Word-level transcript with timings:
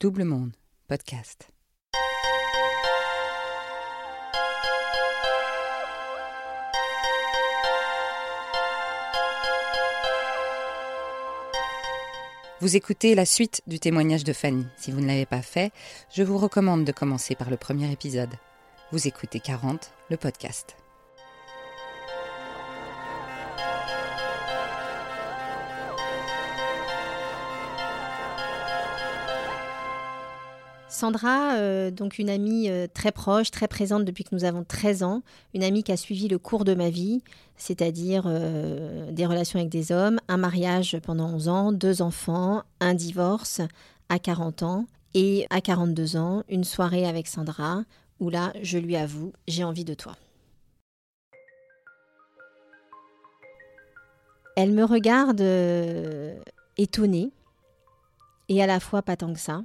Double 0.00 0.22
Monde, 0.22 0.52
podcast. 0.86 1.48
Vous 12.60 12.76
écoutez 12.76 13.16
la 13.16 13.26
suite 13.26 13.62
du 13.66 13.80
témoignage 13.80 14.22
de 14.22 14.32
Fanny. 14.32 14.64
Si 14.76 14.92
vous 14.92 15.00
ne 15.00 15.08
l'avez 15.08 15.26
pas 15.26 15.42
fait, 15.42 15.72
je 16.14 16.22
vous 16.22 16.38
recommande 16.38 16.84
de 16.84 16.92
commencer 16.92 17.34
par 17.34 17.50
le 17.50 17.56
premier 17.56 17.90
épisode. 17.90 18.30
Vous 18.92 19.08
écoutez 19.08 19.40
40, 19.40 19.90
le 20.10 20.16
podcast. 20.16 20.76
Sandra, 30.98 31.54
euh, 31.54 31.92
donc 31.92 32.18
une 32.18 32.28
amie 32.28 32.68
euh, 32.68 32.88
très 32.92 33.12
proche, 33.12 33.52
très 33.52 33.68
présente 33.68 34.04
depuis 34.04 34.24
que 34.24 34.34
nous 34.34 34.42
avons 34.44 34.64
13 34.64 35.04
ans, 35.04 35.22
une 35.54 35.62
amie 35.62 35.84
qui 35.84 35.92
a 35.92 35.96
suivi 35.96 36.26
le 36.26 36.38
cours 36.38 36.64
de 36.64 36.74
ma 36.74 36.90
vie, 36.90 37.22
c'est-à-dire 37.56 38.24
euh, 38.26 39.12
des 39.12 39.24
relations 39.24 39.60
avec 39.60 39.70
des 39.70 39.92
hommes, 39.92 40.18
un 40.26 40.38
mariage 40.38 40.98
pendant 41.00 41.28
11 41.32 41.48
ans, 41.48 41.70
deux 41.70 42.02
enfants, 42.02 42.64
un 42.80 42.94
divorce 42.94 43.60
à 44.08 44.18
40 44.18 44.64
ans 44.64 44.86
et 45.14 45.46
à 45.50 45.60
42 45.60 46.16
ans, 46.16 46.42
une 46.48 46.64
soirée 46.64 47.06
avec 47.06 47.28
Sandra 47.28 47.84
où 48.18 48.28
là, 48.28 48.52
je 48.60 48.78
lui 48.78 48.96
avoue, 48.96 49.32
j'ai 49.46 49.62
envie 49.62 49.84
de 49.84 49.94
toi. 49.94 50.16
Elle 54.56 54.72
me 54.72 54.82
regarde 54.82 55.44
étonnée 56.76 57.30
et 58.48 58.60
à 58.60 58.66
la 58.66 58.80
fois 58.80 59.02
pas 59.02 59.16
tant 59.16 59.32
que 59.32 59.38
ça. 59.38 59.62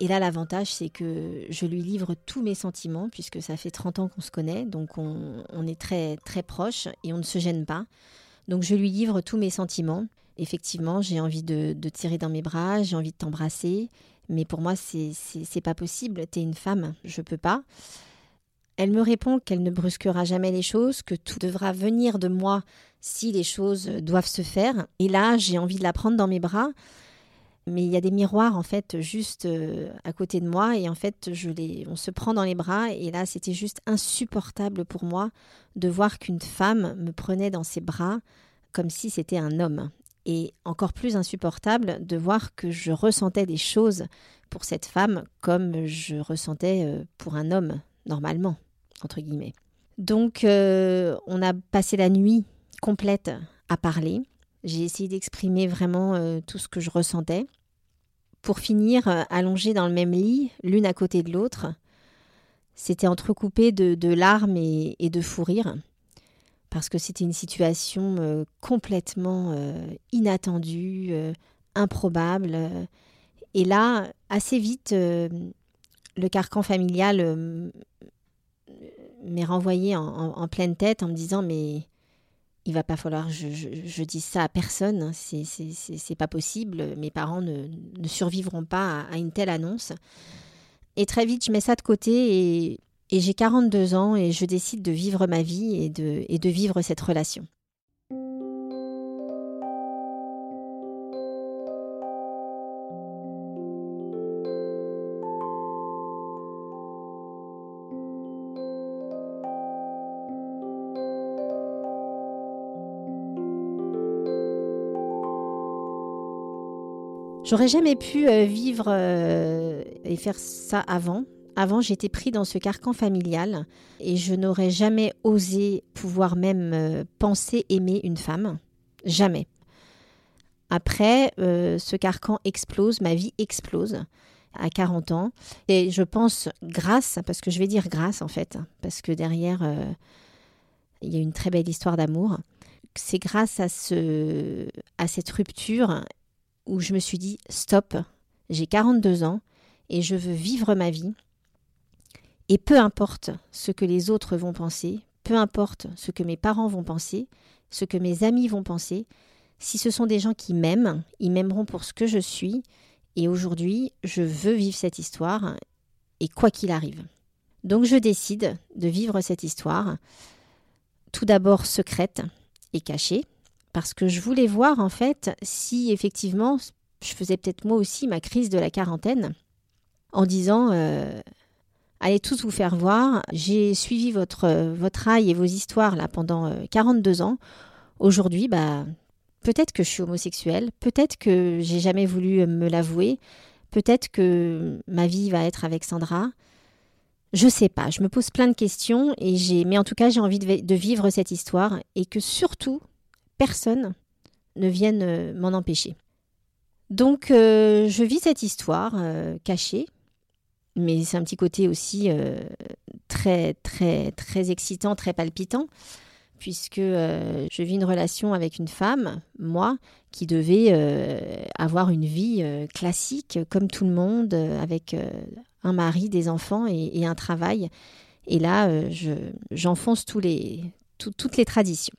Et 0.00 0.08
là, 0.08 0.18
l'avantage, 0.18 0.72
c'est 0.72 0.88
que 0.88 1.46
je 1.48 1.66
lui 1.66 1.80
livre 1.80 2.14
tous 2.26 2.42
mes 2.42 2.54
sentiments, 2.54 3.08
puisque 3.08 3.40
ça 3.40 3.56
fait 3.56 3.70
30 3.70 4.00
ans 4.00 4.08
qu'on 4.08 4.20
se 4.20 4.30
connaît, 4.30 4.64
donc 4.64 4.98
on, 4.98 5.66
est 5.66 5.78
très, 5.78 6.16
très 6.24 6.42
proches 6.42 6.88
et 7.04 7.12
on 7.12 7.18
ne 7.18 7.22
se 7.22 7.38
gêne 7.38 7.64
pas. 7.64 7.86
Donc 8.48 8.62
je 8.62 8.74
lui 8.74 8.90
livre 8.90 9.20
tous 9.20 9.38
mes 9.38 9.50
sentiments. 9.50 10.06
Effectivement, 10.36 11.00
j'ai 11.00 11.20
envie 11.20 11.44
de, 11.44 11.74
de, 11.74 11.88
tirer 11.88 12.18
dans 12.18 12.28
mes 12.28 12.42
bras, 12.42 12.82
j'ai 12.82 12.96
envie 12.96 13.12
de 13.12 13.16
t'embrasser, 13.16 13.88
mais 14.28 14.44
pour 14.44 14.60
moi, 14.60 14.74
c'est 14.74 15.60
pas 15.62 15.74
possible. 15.74 16.26
T'es 16.26 16.42
une 16.42 16.54
femme, 16.54 16.94
je 17.04 17.22
peux 17.22 17.36
pas. 17.36 17.62
Elle 18.76 18.90
me 18.90 19.02
répond 19.02 19.38
qu'elle 19.38 19.62
ne 19.62 19.70
brusquera 19.70 20.24
jamais 20.24 20.50
les 20.50 20.62
choses, 20.62 21.02
que 21.02 21.14
tout 21.14 21.38
devra 21.38 21.72
venir 21.72 22.18
de 22.18 22.26
moi 22.26 22.64
si 23.00 23.30
les 23.30 23.44
choses 23.44 23.86
doivent 23.86 24.26
se 24.26 24.42
faire. 24.42 24.86
Et 24.98 25.08
là, 25.08 25.36
j'ai 25.36 25.58
envie 25.58 25.76
de 25.76 25.84
la 25.84 25.92
prendre 25.92 26.16
dans 26.16 26.26
mes 26.26 26.40
bras 26.40 26.70
mais 27.66 27.84
il 27.84 27.90
y 27.90 27.96
a 27.96 28.00
des 28.00 28.10
miroirs 28.10 28.56
en 28.56 28.62
fait 28.62 29.00
juste 29.00 29.46
euh, 29.46 29.90
à 30.04 30.12
côté 30.12 30.40
de 30.40 30.48
moi 30.48 30.76
et 30.76 30.88
en 30.88 30.94
fait 30.94 31.30
je 31.32 31.50
les 31.50 31.86
on 31.88 31.96
se 31.96 32.10
prend 32.10 32.34
dans 32.34 32.44
les 32.44 32.54
bras 32.54 32.90
et 32.92 33.10
là 33.10 33.26
c'était 33.26 33.54
juste 33.54 33.80
insupportable 33.86 34.84
pour 34.84 35.04
moi 35.04 35.30
de 35.76 35.88
voir 35.88 36.18
qu'une 36.18 36.40
femme 36.40 36.94
me 36.98 37.12
prenait 37.12 37.50
dans 37.50 37.64
ses 37.64 37.80
bras 37.80 38.18
comme 38.72 38.90
si 38.90 39.08
c'était 39.08 39.38
un 39.38 39.60
homme 39.60 39.90
et 40.26 40.54
encore 40.64 40.92
plus 40.92 41.16
insupportable 41.16 42.04
de 42.04 42.16
voir 42.16 42.54
que 42.54 42.70
je 42.70 42.92
ressentais 42.92 43.46
des 43.46 43.56
choses 43.56 44.04
pour 44.50 44.64
cette 44.64 44.86
femme 44.86 45.24
comme 45.40 45.86
je 45.86 46.16
ressentais 46.16 46.84
euh, 46.84 47.04
pour 47.18 47.36
un 47.36 47.50
homme 47.50 47.80
normalement 48.06 48.56
entre 49.02 49.20
guillemets. 49.20 49.52
Donc 49.98 50.44
euh, 50.44 51.16
on 51.26 51.40
a 51.42 51.52
passé 51.52 51.96
la 51.96 52.08
nuit 52.08 52.44
complète 52.80 53.30
à 53.68 53.76
parler 53.76 54.22
j'ai 54.64 54.82
essayé 54.82 55.08
d'exprimer 55.08 55.66
vraiment 55.66 56.14
euh, 56.14 56.40
tout 56.44 56.58
ce 56.58 56.68
que 56.68 56.80
je 56.80 56.90
ressentais. 56.90 57.46
Pour 58.42 58.58
finir, 58.58 59.06
euh, 59.08 59.22
allongée 59.30 59.74
dans 59.74 59.86
le 59.86 59.92
même 59.92 60.12
lit, 60.12 60.50
l'une 60.62 60.86
à 60.86 60.94
côté 60.94 61.22
de 61.22 61.30
l'autre, 61.30 61.66
c'était 62.74 63.06
entrecoupé 63.06 63.72
de, 63.72 64.14
larmes 64.14 64.56
et, 64.56 64.96
de 64.98 65.20
fou 65.20 65.44
rire, 65.44 65.76
parce 66.70 66.88
que 66.88 66.98
c'était 66.98 67.24
une 67.24 67.32
situation 67.32 68.16
euh, 68.18 68.44
complètement 68.60 69.54
inattendue, 70.10 71.14
improbable. 71.76 72.58
Et 73.52 73.64
là, 73.64 74.08
assez 74.28 74.58
vite, 74.58 74.92
le 74.92 76.28
carcan 76.28 76.62
familial 76.62 77.70
m'est 79.22 79.44
renvoyé 79.44 79.94
en, 79.94 80.48
pleine 80.48 80.74
tête 80.74 81.04
en 81.04 81.08
me 81.08 81.14
disant 81.14 81.42
mais 81.42 81.86
il 82.66 82.74
va 82.74 82.82
pas 82.82 82.96
falloir 82.96 83.28
je, 83.28 83.48
je, 83.50 84.04
dise 84.04 84.24
ça 84.24 84.44
à 84.44 84.48
personne, 84.48 85.02
hein. 85.02 85.12
c'est 85.12 86.14
pas 86.16 86.28
possible, 86.28 86.96
mes 86.96 87.10
parents 87.10 87.42
ne, 87.42 87.66
survivront 88.06 88.64
pas 88.64 89.02
à, 89.10 89.16
une 89.16 89.32
telle 89.32 89.50
annonce. 89.50 89.92
Et 90.96 91.06
très 91.06 91.26
vite, 91.26 91.44
je 91.44 91.52
mets 91.52 91.60
ça 91.60 91.74
de 91.74 91.82
côté 91.82 92.72
et, 92.72 92.80
j'ai 93.12 93.34
42 93.34 93.94
ans 93.94 94.16
et 94.16 94.32
je 94.32 94.44
décide 94.44 94.82
de 94.82 94.90
vivre 94.90 95.26
ma 95.26 95.42
vie 95.42 95.84
et 95.84 96.38
de 96.38 96.48
vivre 96.48 96.82
cette 96.82 97.00
relation. 97.00 97.46
J'aurais 117.44 117.68
jamais 117.68 117.94
pu 117.94 118.26
euh, 118.26 118.46
vivre 118.46 118.86
euh, 118.88 119.84
et 120.04 120.16
faire 120.16 120.38
ça 120.38 120.80
avant. 120.80 121.24
Avant, 121.56 121.82
j'étais 121.82 122.08
pris 122.08 122.30
dans 122.30 122.44
ce 122.44 122.56
carcan 122.56 122.94
familial 122.94 123.66
et 124.00 124.16
je 124.16 124.34
n'aurais 124.34 124.70
jamais 124.70 125.12
osé 125.24 125.84
pouvoir 125.92 126.36
même 126.36 126.72
euh, 126.72 127.04
penser 127.18 127.66
aimer 127.68 128.00
une 128.02 128.16
femme. 128.16 128.58
Jamais. 129.04 129.46
Après, 130.70 131.30
ce 131.36 131.94
carcan 131.94 132.38
explose, 132.44 133.02
ma 133.02 133.14
vie 133.14 133.34
explose 133.36 134.02
à 134.54 134.70
40 134.70 135.12
ans. 135.12 135.30
Et 135.68 135.90
je 135.90 136.02
pense 136.02 136.48
grâce, 136.64 137.18
parce 137.26 137.42
que 137.42 137.50
je 137.50 137.58
vais 137.60 137.68
dire 137.68 137.88
grâce 137.88 138.22
en 138.22 138.28
fait, 138.28 138.58
parce 138.80 139.02
que 139.02 139.12
derrière, 139.12 139.62
il 141.02 141.14
y 141.14 141.18
a 141.18 141.20
une 141.20 141.34
très 141.34 141.50
belle 141.50 141.68
histoire 141.68 141.96
d'amour. 141.96 142.38
C'est 142.96 143.18
grâce 143.18 143.60
à, 143.60 143.68
ce, 143.68 144.66
à 144.98 145.06
cette 145.06 145.30
rupture 145.30 146.00
où 146.66 146.80
je 146.80 146.92
me 146.92 146.98
suis 146.98 147.18
dit 147.18 147.38
stop, 147.48 147.96
j'ai 148.50 148.66
42 148.66 149.24
ans 149.24 149.40
et 149.88 150.02
je 150.02 150.16
veux 150.16 150.32
vivre 150.32 150.74
ma 150.74 150.90
vie. 150.90 151.12
Et 152.48 152.58
peu 152.58 152.78
importe 152.78 153.30
ce 153.52 153.72
que 153.72 153.84
les 153.84 154.10
autres 154.10 154.36
vont 154.36 154.52
penser, 154.52 155.00
peu 155.22 155.36
importe 155.36 155.86
ce 155.96 156.10
que 156.10 156.22
mes 156.22 156.36
parents 156.36 156.68
vont 156.68 156.84
penser, 156.84 157.28
ce 157.70 157.84
que 157.84 157.96
mes 157.96 158.22
amis 158.22 158.48
vont 158.48 158.62
penser, 158.62 159.06
si 159.58 159.78
ce 159.78 159.90
sont 159.90 160.06
des 160.06 160.18
gens 160.18 160.34
qui 160.34 160.52
m'aiment, 160.52 161.02
ils 161.20 161.32
m'aimeront 161.32 161.64
pour 161.64 161.84
ce 161.84 161.92
que 161.92 162.06
je 162.06 162.18
suis. 162.18 162.62
Et 163.16 163.28
aujourd'hui, 163.28 163.92
je 164.02 164.22
veux 164.22 164.52
vivre 164.52 164.76
cette 164.76 164.98
histoire, 164.98 165.56
et 166.20 166.28
quoi 166.28 166.50
qu'il 166.50 166.70
arrive. 166.70 167.04
Donc 167.62 167.84
je 167.84 167.96
décide 167.96 168.58
de 168.76 168.88
vivre 168.88 169.20
cette 169.20 169.42
histoire, 169.42 169.96
tout 171.12 171.24
d'abord 171.24 171.64
secrète 171.64 172.22
et 172.72 172.80
cachée, 172.80 173.24
parce 173.74 173.92
que 173.92 174.08
je 174.08 174.20
voulais 174.20 174.46
voir 174.46 174.78
en 174.78 174.88
fait 174.88 175.36
si 175.42 175.92
effectivement 175.92 176.56
je 177.02 177.12
faisais 177.12 177.36
peut-être 177.36 177.66
moi 177.66 177.76
aussi 177.76 178.06
ma 178.06 178.20
crise 178.20 178.48
de 178.48 178.58
la 178.58 178.70
quarantaine 178.70 179.34
en 180.12 180.24
disant 180.24 180.70
euh, 180.72 181.20
allez 181.98 182.20
tous 182.20 182.42
vous 182.42 182.52
faire 182.52 182.76
voir, 182.76 183.22
j'ai 183.32 183.74
suivi 183.74 184.12
votre, 184.12 184.72
votre 184.74 185.08
ail 185.08 185.28
et 185.28 185.34
vos 185.34 185.44
histoires 185.44 185.96
là 185.96 186.06
pendant 186.06 186.54
42 186.70 187.20
euh, 187.20 187.24
ans. 187.24 187.38
Aujourd'hui, 187.98 188.46
bah, 188.46 188.86
peut-être 189.42 189.72
que 189.72 189.82
je 189.82 189.88
suis 189.88 190.02
homosexuelle, 190.02 190.70
peut-être 190.78 191.16
que 191.16 191.58
j'ai 191.60 191.80
jamais 191.80 192.06
voulu 192.06 192.46
me 192.46 192.68
l'avouer, 192.68 193.18
peut-être 193.72 194.08
que 194.08 194.80
ma 194.86 195.08
vie 195.08 195.30
va 195.30 195.44
être 195.44 195.64
avec 195.64 195.82
Sandra. 195.82 196.30
Je 197.32 197.48
sais 197.48 197.68
pas, 197.68 197.90
je 197.90 198.02
me 198.02 198.08
pose 198.08 198.30
plein 198.30 198.46
de 198.46 198.54
questions 198.54 199.14
et 199.18 199.36
j'ai, 199.36 199.64
mais 199.64 199.78
en 199.78 199.84
tout 199.84 199.96
cas 199.96 200.10
j'ai 200.10 200.20
envie 200.20 200.38
de 200.38 200.74
vivre 200.76 201.10
cette 201.10 201.32
histoire 201.32 201.80
et 201.96 202.06
que 202.06 202.20
surtout 202.20 202.80
personne 203.38 203.94
ne 204.56 204.68
vienne 204.68 205.02
euh, 205.02 205.34
m'en 205.34 205.48
empêcher. 205.48 205.96
Donc 206.90 207.30
euh, 207.30 207.88
je 207.88 208.04
vis 208.04 208.20
cette 208.20 208.42
histoire 208.42 208.92
euh, 208.96 209.36
cachée, 209.42 209.86
mais 210.76 211.02
c'est 211.04 211.16
un 211.16 211.24
petit 211.24 211.36
côté 211.36 211.68
aussi 211.68 212.10
très 213.06 213.54
très 213.54 214.10
très 214.10 214.50
excitant, 214.50 214.96
très 214.96 215.12
palpitant, 215.12 215.68
puisque 216.38 216.80
je 216.80 217.62
vis 217.62 217.74
une 217.74 217.84
relation 217.84 218.34
avec 218.34 218.58
une 218.58 218.66
femme, 218.66 219.20
moi, 219.38 219.78
qui 220.10 220.26
devait 220.26 221.46
avoir 221.56 221.90
une 221.90 222.04
vie 222.04 222.44
classique 222.74 223.38
comme 223.50 223.68
tout 223.68 223.84
le 223.84 223.92
monde, 223.92 224.34
avec 224.34 224.96
un 225.62 225.72
mari, 225.72 226.08
des 226.08 226.28
enfants 226.28 226.66
et, 226.66 227.06
un 227.06 227.14
travail. 227.14 227.70
Et 228.26 228.40
là, 228.40 228.68
j'enfonce 229.52 230.04
tous 230.04 230.18
les, 230.18 230.64
toutes 230.98 231.36
les 231.36 231.44
traditions. 231.44 231.94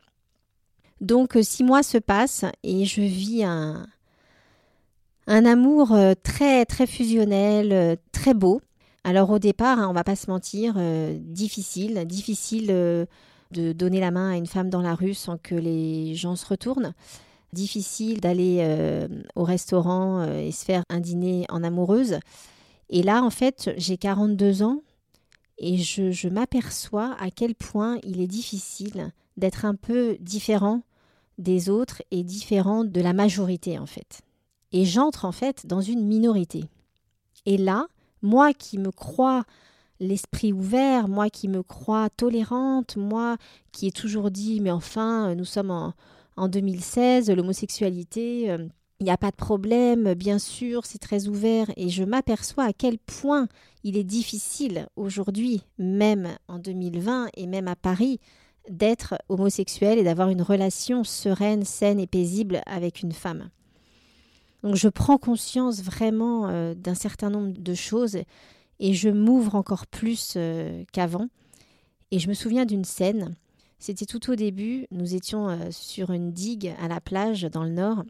Donc 1.01 1.35
euh, 1.35 1.43
six 1.43 1.63
mois 1.63 1.83
se 1.83 1.97
passent 1.97 2.45
et 2.63 2.85
je 2.85 3.01
vis 3.01 3.43
un, 3.43 3.85
Un 5.27 5.45
amour 5.45 5.91
euh, 5.91 6.13
très 6.21 6.65
très 6.65 6.87
fusionnel, 6.87 7.71
euh, 7.73 7.95
très 8.11 8.33
beau. 8.33 8.61
Alors 9.03 9.29
au 9.29 9.39
départ, 9.39 9.79
hein, 9.79 9.87
on 9.89 9.93
va 9.93 10.03
pas 10.03 10.15
se 10.15 10.29
mentir, 10.31 10.79
difficile, 11.19 12.05
difficile 12.07 12.67
de 12.67 13.71
donner 13.71 13.99
la 13.99 14.09
main 14.09 14.31
à 14.31 14.35
une 14.35 14.47
femme 14.47 14.71
dans 14.71 14.81
la 14.81 14.95
rue 14.95 15.13
sans 15.13 15.37
que 15.37 15.53
les 15.53 16.15
gens 16.15 16.35
se 16.35 16.47
retournent. 16.47 16.93
Difficile 17.53 18.19
d'aller 18.19 18.67
au 19.35 19.43
restaurant 19.43 20.23
et 20.27 20.51
se 20.51 20.65
faire 20.65 20.81
un 20.89 21.01
dîner 21.01 21.45
en 21.49 21.63
amoureuse. 21.63 22.17
Et 22.89 23.03
là, 23.03 23.21
en 23.21 23.29
fait, 23.29 23.69
j'ai 23.77 23.97
42 23.97 24.63
ans 24.63 24.81
et 25.59 25.77
je 25.77 26.27
m'aperçois 26.27 27.15
à 27.19 27.29
quel 27.29 27.53
point 27.53 27.99
il 28.01 28.21
est 28.21 28.27
difficile 28.27 29.11
d'être 29.37 29.65
un 29.65 29.75
peu 29.75 30.17
différent 30.19 30.81
des 31.37 31.69
autres 31.69 32.01
et 32.11 32.23
différent 32.23 32.85
de 32.85 33.01
la 33.01 33.13
majorité, 33.13 33.77
en 33.77 33.85
fait 33.85 34.21
et 34.75 34.83
j'entre 34.83 35.23
en 35.23 35.31
fait 35.31 35.65
dans 35.65 35.79
une 35.79 36.05
minorité. 36.05 36.65
Et 37.45 37.57
là, 37.57 37.87
moi 38.21 38.53
qui 38.53 38.77
me 38.77 38.91
crois 38.91 39.45
l'esprit 40.01 40.51
ouvert, 40.51 41.07
moi 41.07 41.29
qui 41.29 41.47
me 41.47 41.63
crois 41.63 42.09
tolérante, 42.09 42.97
moi 42.97 43.37
qui 43.71 43.87
ai 43.87 43.91
toujours 43.91 44.31
dit 44.31 44.59
mais 44.59 44.71
enfin 44.71 45.33
nous 45.33 45.45
sommes 45.45 45.71
en, 45.71 45.93
en 46.35 46.49
2016, 46.49 47.31
l'homosexualité, 47.31 48.51
euh, 48.51 48.67
il 48.99 49.05
n'y 49.05 49.11
a 49.11 49.17
pas 49.17 49.31
de 49.31 49.37
problème, 49.37 50.13
bien 50.13 50.39
sûr, 50.39 50.85
c'est 50.85 50.99
très 50.99 51.27
ouvert 51.29 51.71
et 51.77 51.87
je 51.87 52.03
m'aperçois 52.03 52.65
à 52.65 52.73
quel 52.73 52.97
point 52.97 53.47
il 53.85 53.95
est 53.95 54.03
difficile 54.03 54.87
aujourd'hui, 54.97 55.61
même 55.77 56.35
en 56.49 56.59
2020 56.59 57.29
et 57.37 57.47
même 57.47 57.69
à 57.69 57.77
Paris, 57.77 58.19
d'être 58.69 59.15
homosexuel 59.29 59.97
et 59.97 60.03
d'avoir 60.03 60.29
une 60.29 60.41
relation 60.41 61.03
sereine, 61.03 61.63
saine 61.63 61.99
et 61.99 62.07
paisible 62.07 62.61
avec 62.65 63.01
une 63.01 63.11
femme. 63.11 63.49
Donc 64.63 64.75
je 64.75 64.89
prends 64.89 65.19
conscience 65.19 65.83
vraiment 65.83 66.47
euh, 66.47 66.73
d'un 66.73 66.95
certain 66.95 67.29
nombre 67.29 67.53
de 67.55 67.73
choses 67.75 68.17
et 68.79 68.93
je 68.93 69.09
m'ouvre 69.09 69.53
encore 69.53 69.85
plus 69.85 70.33
euh, 70.37 70.83
qu'avant. 70.91 71.27
Et 72.09 72.17
je 72.17 72.27
me 72.27 72.33
souviens 72.33 72.65
d'une 72.65 72.83
scène, 72.83 73.35
c'était 73.77 74.07
tout 74.07 74.31
au 74.31 74.35
début, 74.35 74.87
nous 74.89 75.13
étions 75.13 75.49
euh, 75.49 75.69
sur 75.69 76.11
une 76.11 76.31
digue 76.31 76.73
à 76.81 76.87
la 76.87 76.99
plage 76.99 77.43
dans 77.43 77.63
le 77.63 77.69
nord. 77.69 78.03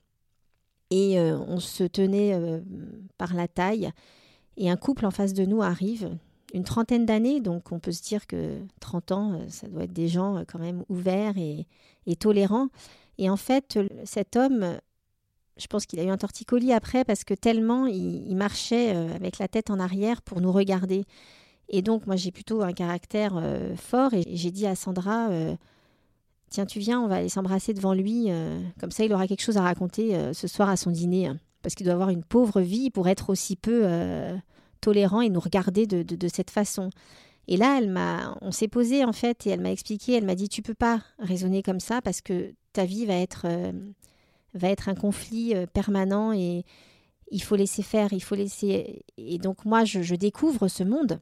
Et 0.91 1.19
on 1.19 1.59
se 1.59 1.83
tenait 1.83 2.39
par 3.17 3.33
la 3.33 3.47
taille. 3.47 3.89
Et 4.55 4.69
un 4.69 4.77
couple 4.77 5.07
en 5.07 5.11
face 5.11 5.33
de 5.33 5.43
nous 5.43 5.63
arrive, 5.63 6.15
une 6.55 6.63
trentaine 6.63 7.05
d'années, 7.05 7.41
donc 7.41 7.71
on 7.71 7.79
peut 7.79 7.91
se 7.91 8.01
dire 8.01 8.27
que 8.27 8.59
30 8.79 9.11
ans, 9.11 9.39
ça 9.49 9.67
doit 9.67 9.83
être 9.83 9.93
des 9.93 10.07
gens 10.07 10.43
quand 10.47 10.59
même 10.59 10.83
ouverts 10.89 11.37
et, 11.37 11.67
tolérants. 12.15 12.69
Et 13.17 13.29
en 13.29 13.37
fait, 13.37 13.77
cet 14.05 14.35
homme 14.35 14.79
je 15.57 15.67
pense 15.67 15.85
qu'il 15.85 15.99
a 15.99 16.03
eu 16.03 16.09
un 16.09 16.17
torticolis 16.17 16.73
après 16.73 17.03
parce 17.05 17.23
que 17.23 17.33
tellement 17.33 17.85
il, 17.85 18.35
marchait 18.35 18.93
euh, 18.95 19.13
avec 19.15 19.39
la 19.39 19.47
tête 19.47 19.69
en 19.69 19.79
arrière 19.79 20.21
pour 20.21 20.41
nous 20.41 20.51
regarder. 20.51 21.05
Et 21.69 21.81
donc, 21.81 22.05
moi, 22.07 22.15
j'ai 22.15 22.31
plutôt 22.31 22.61
un 22.61 22.73
caractère 22.73 23.33
euh, 23.37 23.75
fort 23.75 24.13
et 24.13 24.23
j'ai 24.27 24.51
dit 24.51 24.67
à 24.67 24.75
Sandra 24.75 25.29
euh, 25.29 25.55
Tiens, 26.49 26.65
tu 26.65 26.79
viens, 26.79 27.01
on 27.01 27.07
va 27.07 27.15
aller 27.15 27.29
s'embrasser 27.29 27.73
devant 27.73 27.93
lui. 27.93 28.29
comme 28.79 28.91
ça, 28.91 29.03
il 29.03 29.11
aura 29.11 29.27
quelque 29.27 29.41
chose 29.41 29.57
à 29.57 29.61
raconter 29.61 30.31
ce 30.31 30.47
soir 30.47 30.69
à 30.69 30.77
son 30.77 30.91
dîner. 30.91 31.25
Hein. 31.25 31.39
parce 31.63 31.73
qu'il 31.73 31.85
doit 31.85 31.95
avoir 31.95 32.11
une 32.11 32.23
pauvre 32.23 32.61
vie 32.61 32.91
pour 32.91 33.09
être 33.09 33.31
aussi 33.31 33.55
peu 33.55 33.83
tolérant 34.85 35.21
et 35.21 35.29
nous 35.29 35.39
regarder 35.39 35.87
de, 35.87 36.27
cette 36.27 36.51
façon. 36.51 36.89
Et 37.47 37.57
là, 37.57 37.77
elle 37.77 37.89
m'a, 37.89 38.37
on 38.41 38.51
s'est 38.51 38.67
posé 38.67 39.03
en 39.03 39.13
fait 39.13 39.45
et 39.45 39.49
elle 39.49 39.61
m'a 39.61 39.71
expliqué. 39.71 40.13
Elle 40.13 40.25
m'a 40.25 40.35
dit 40.35 40.49
Tu 40.49 40.61
peux 40.61 40.73
pas 40.73 41.01
raisonner 41.19 41.61
comme 41.61 41.79
ça 41.79 42.01
parce 42.01 42.21
que 42.21 42.53
ta 42.73 42.85
vie 42.85 43.05
va 43.05 43.15
être 43.15 43.45
va 44.55 44.69
être 44.69 44.89
un 44.89 44.95
conflit 44.95 45.53
euh, 45.53 45.65
permanent 45.67 46.33
et 46.33 46.63
il 47.31 47.43
faut 47.43 47.55
laisser 47.55 47.83
faire, 47.83 48.13
il 48.13 48.23
faut 48.23 48.35
laisser. 48.35 49.03
Et 49.17 49.37
donc 49.37 49.65
moi, 49.65 49.83
je, 49.83 50.15
découvre 50.15 50.67
ce 50.67 50.83
monde 50.83 51.19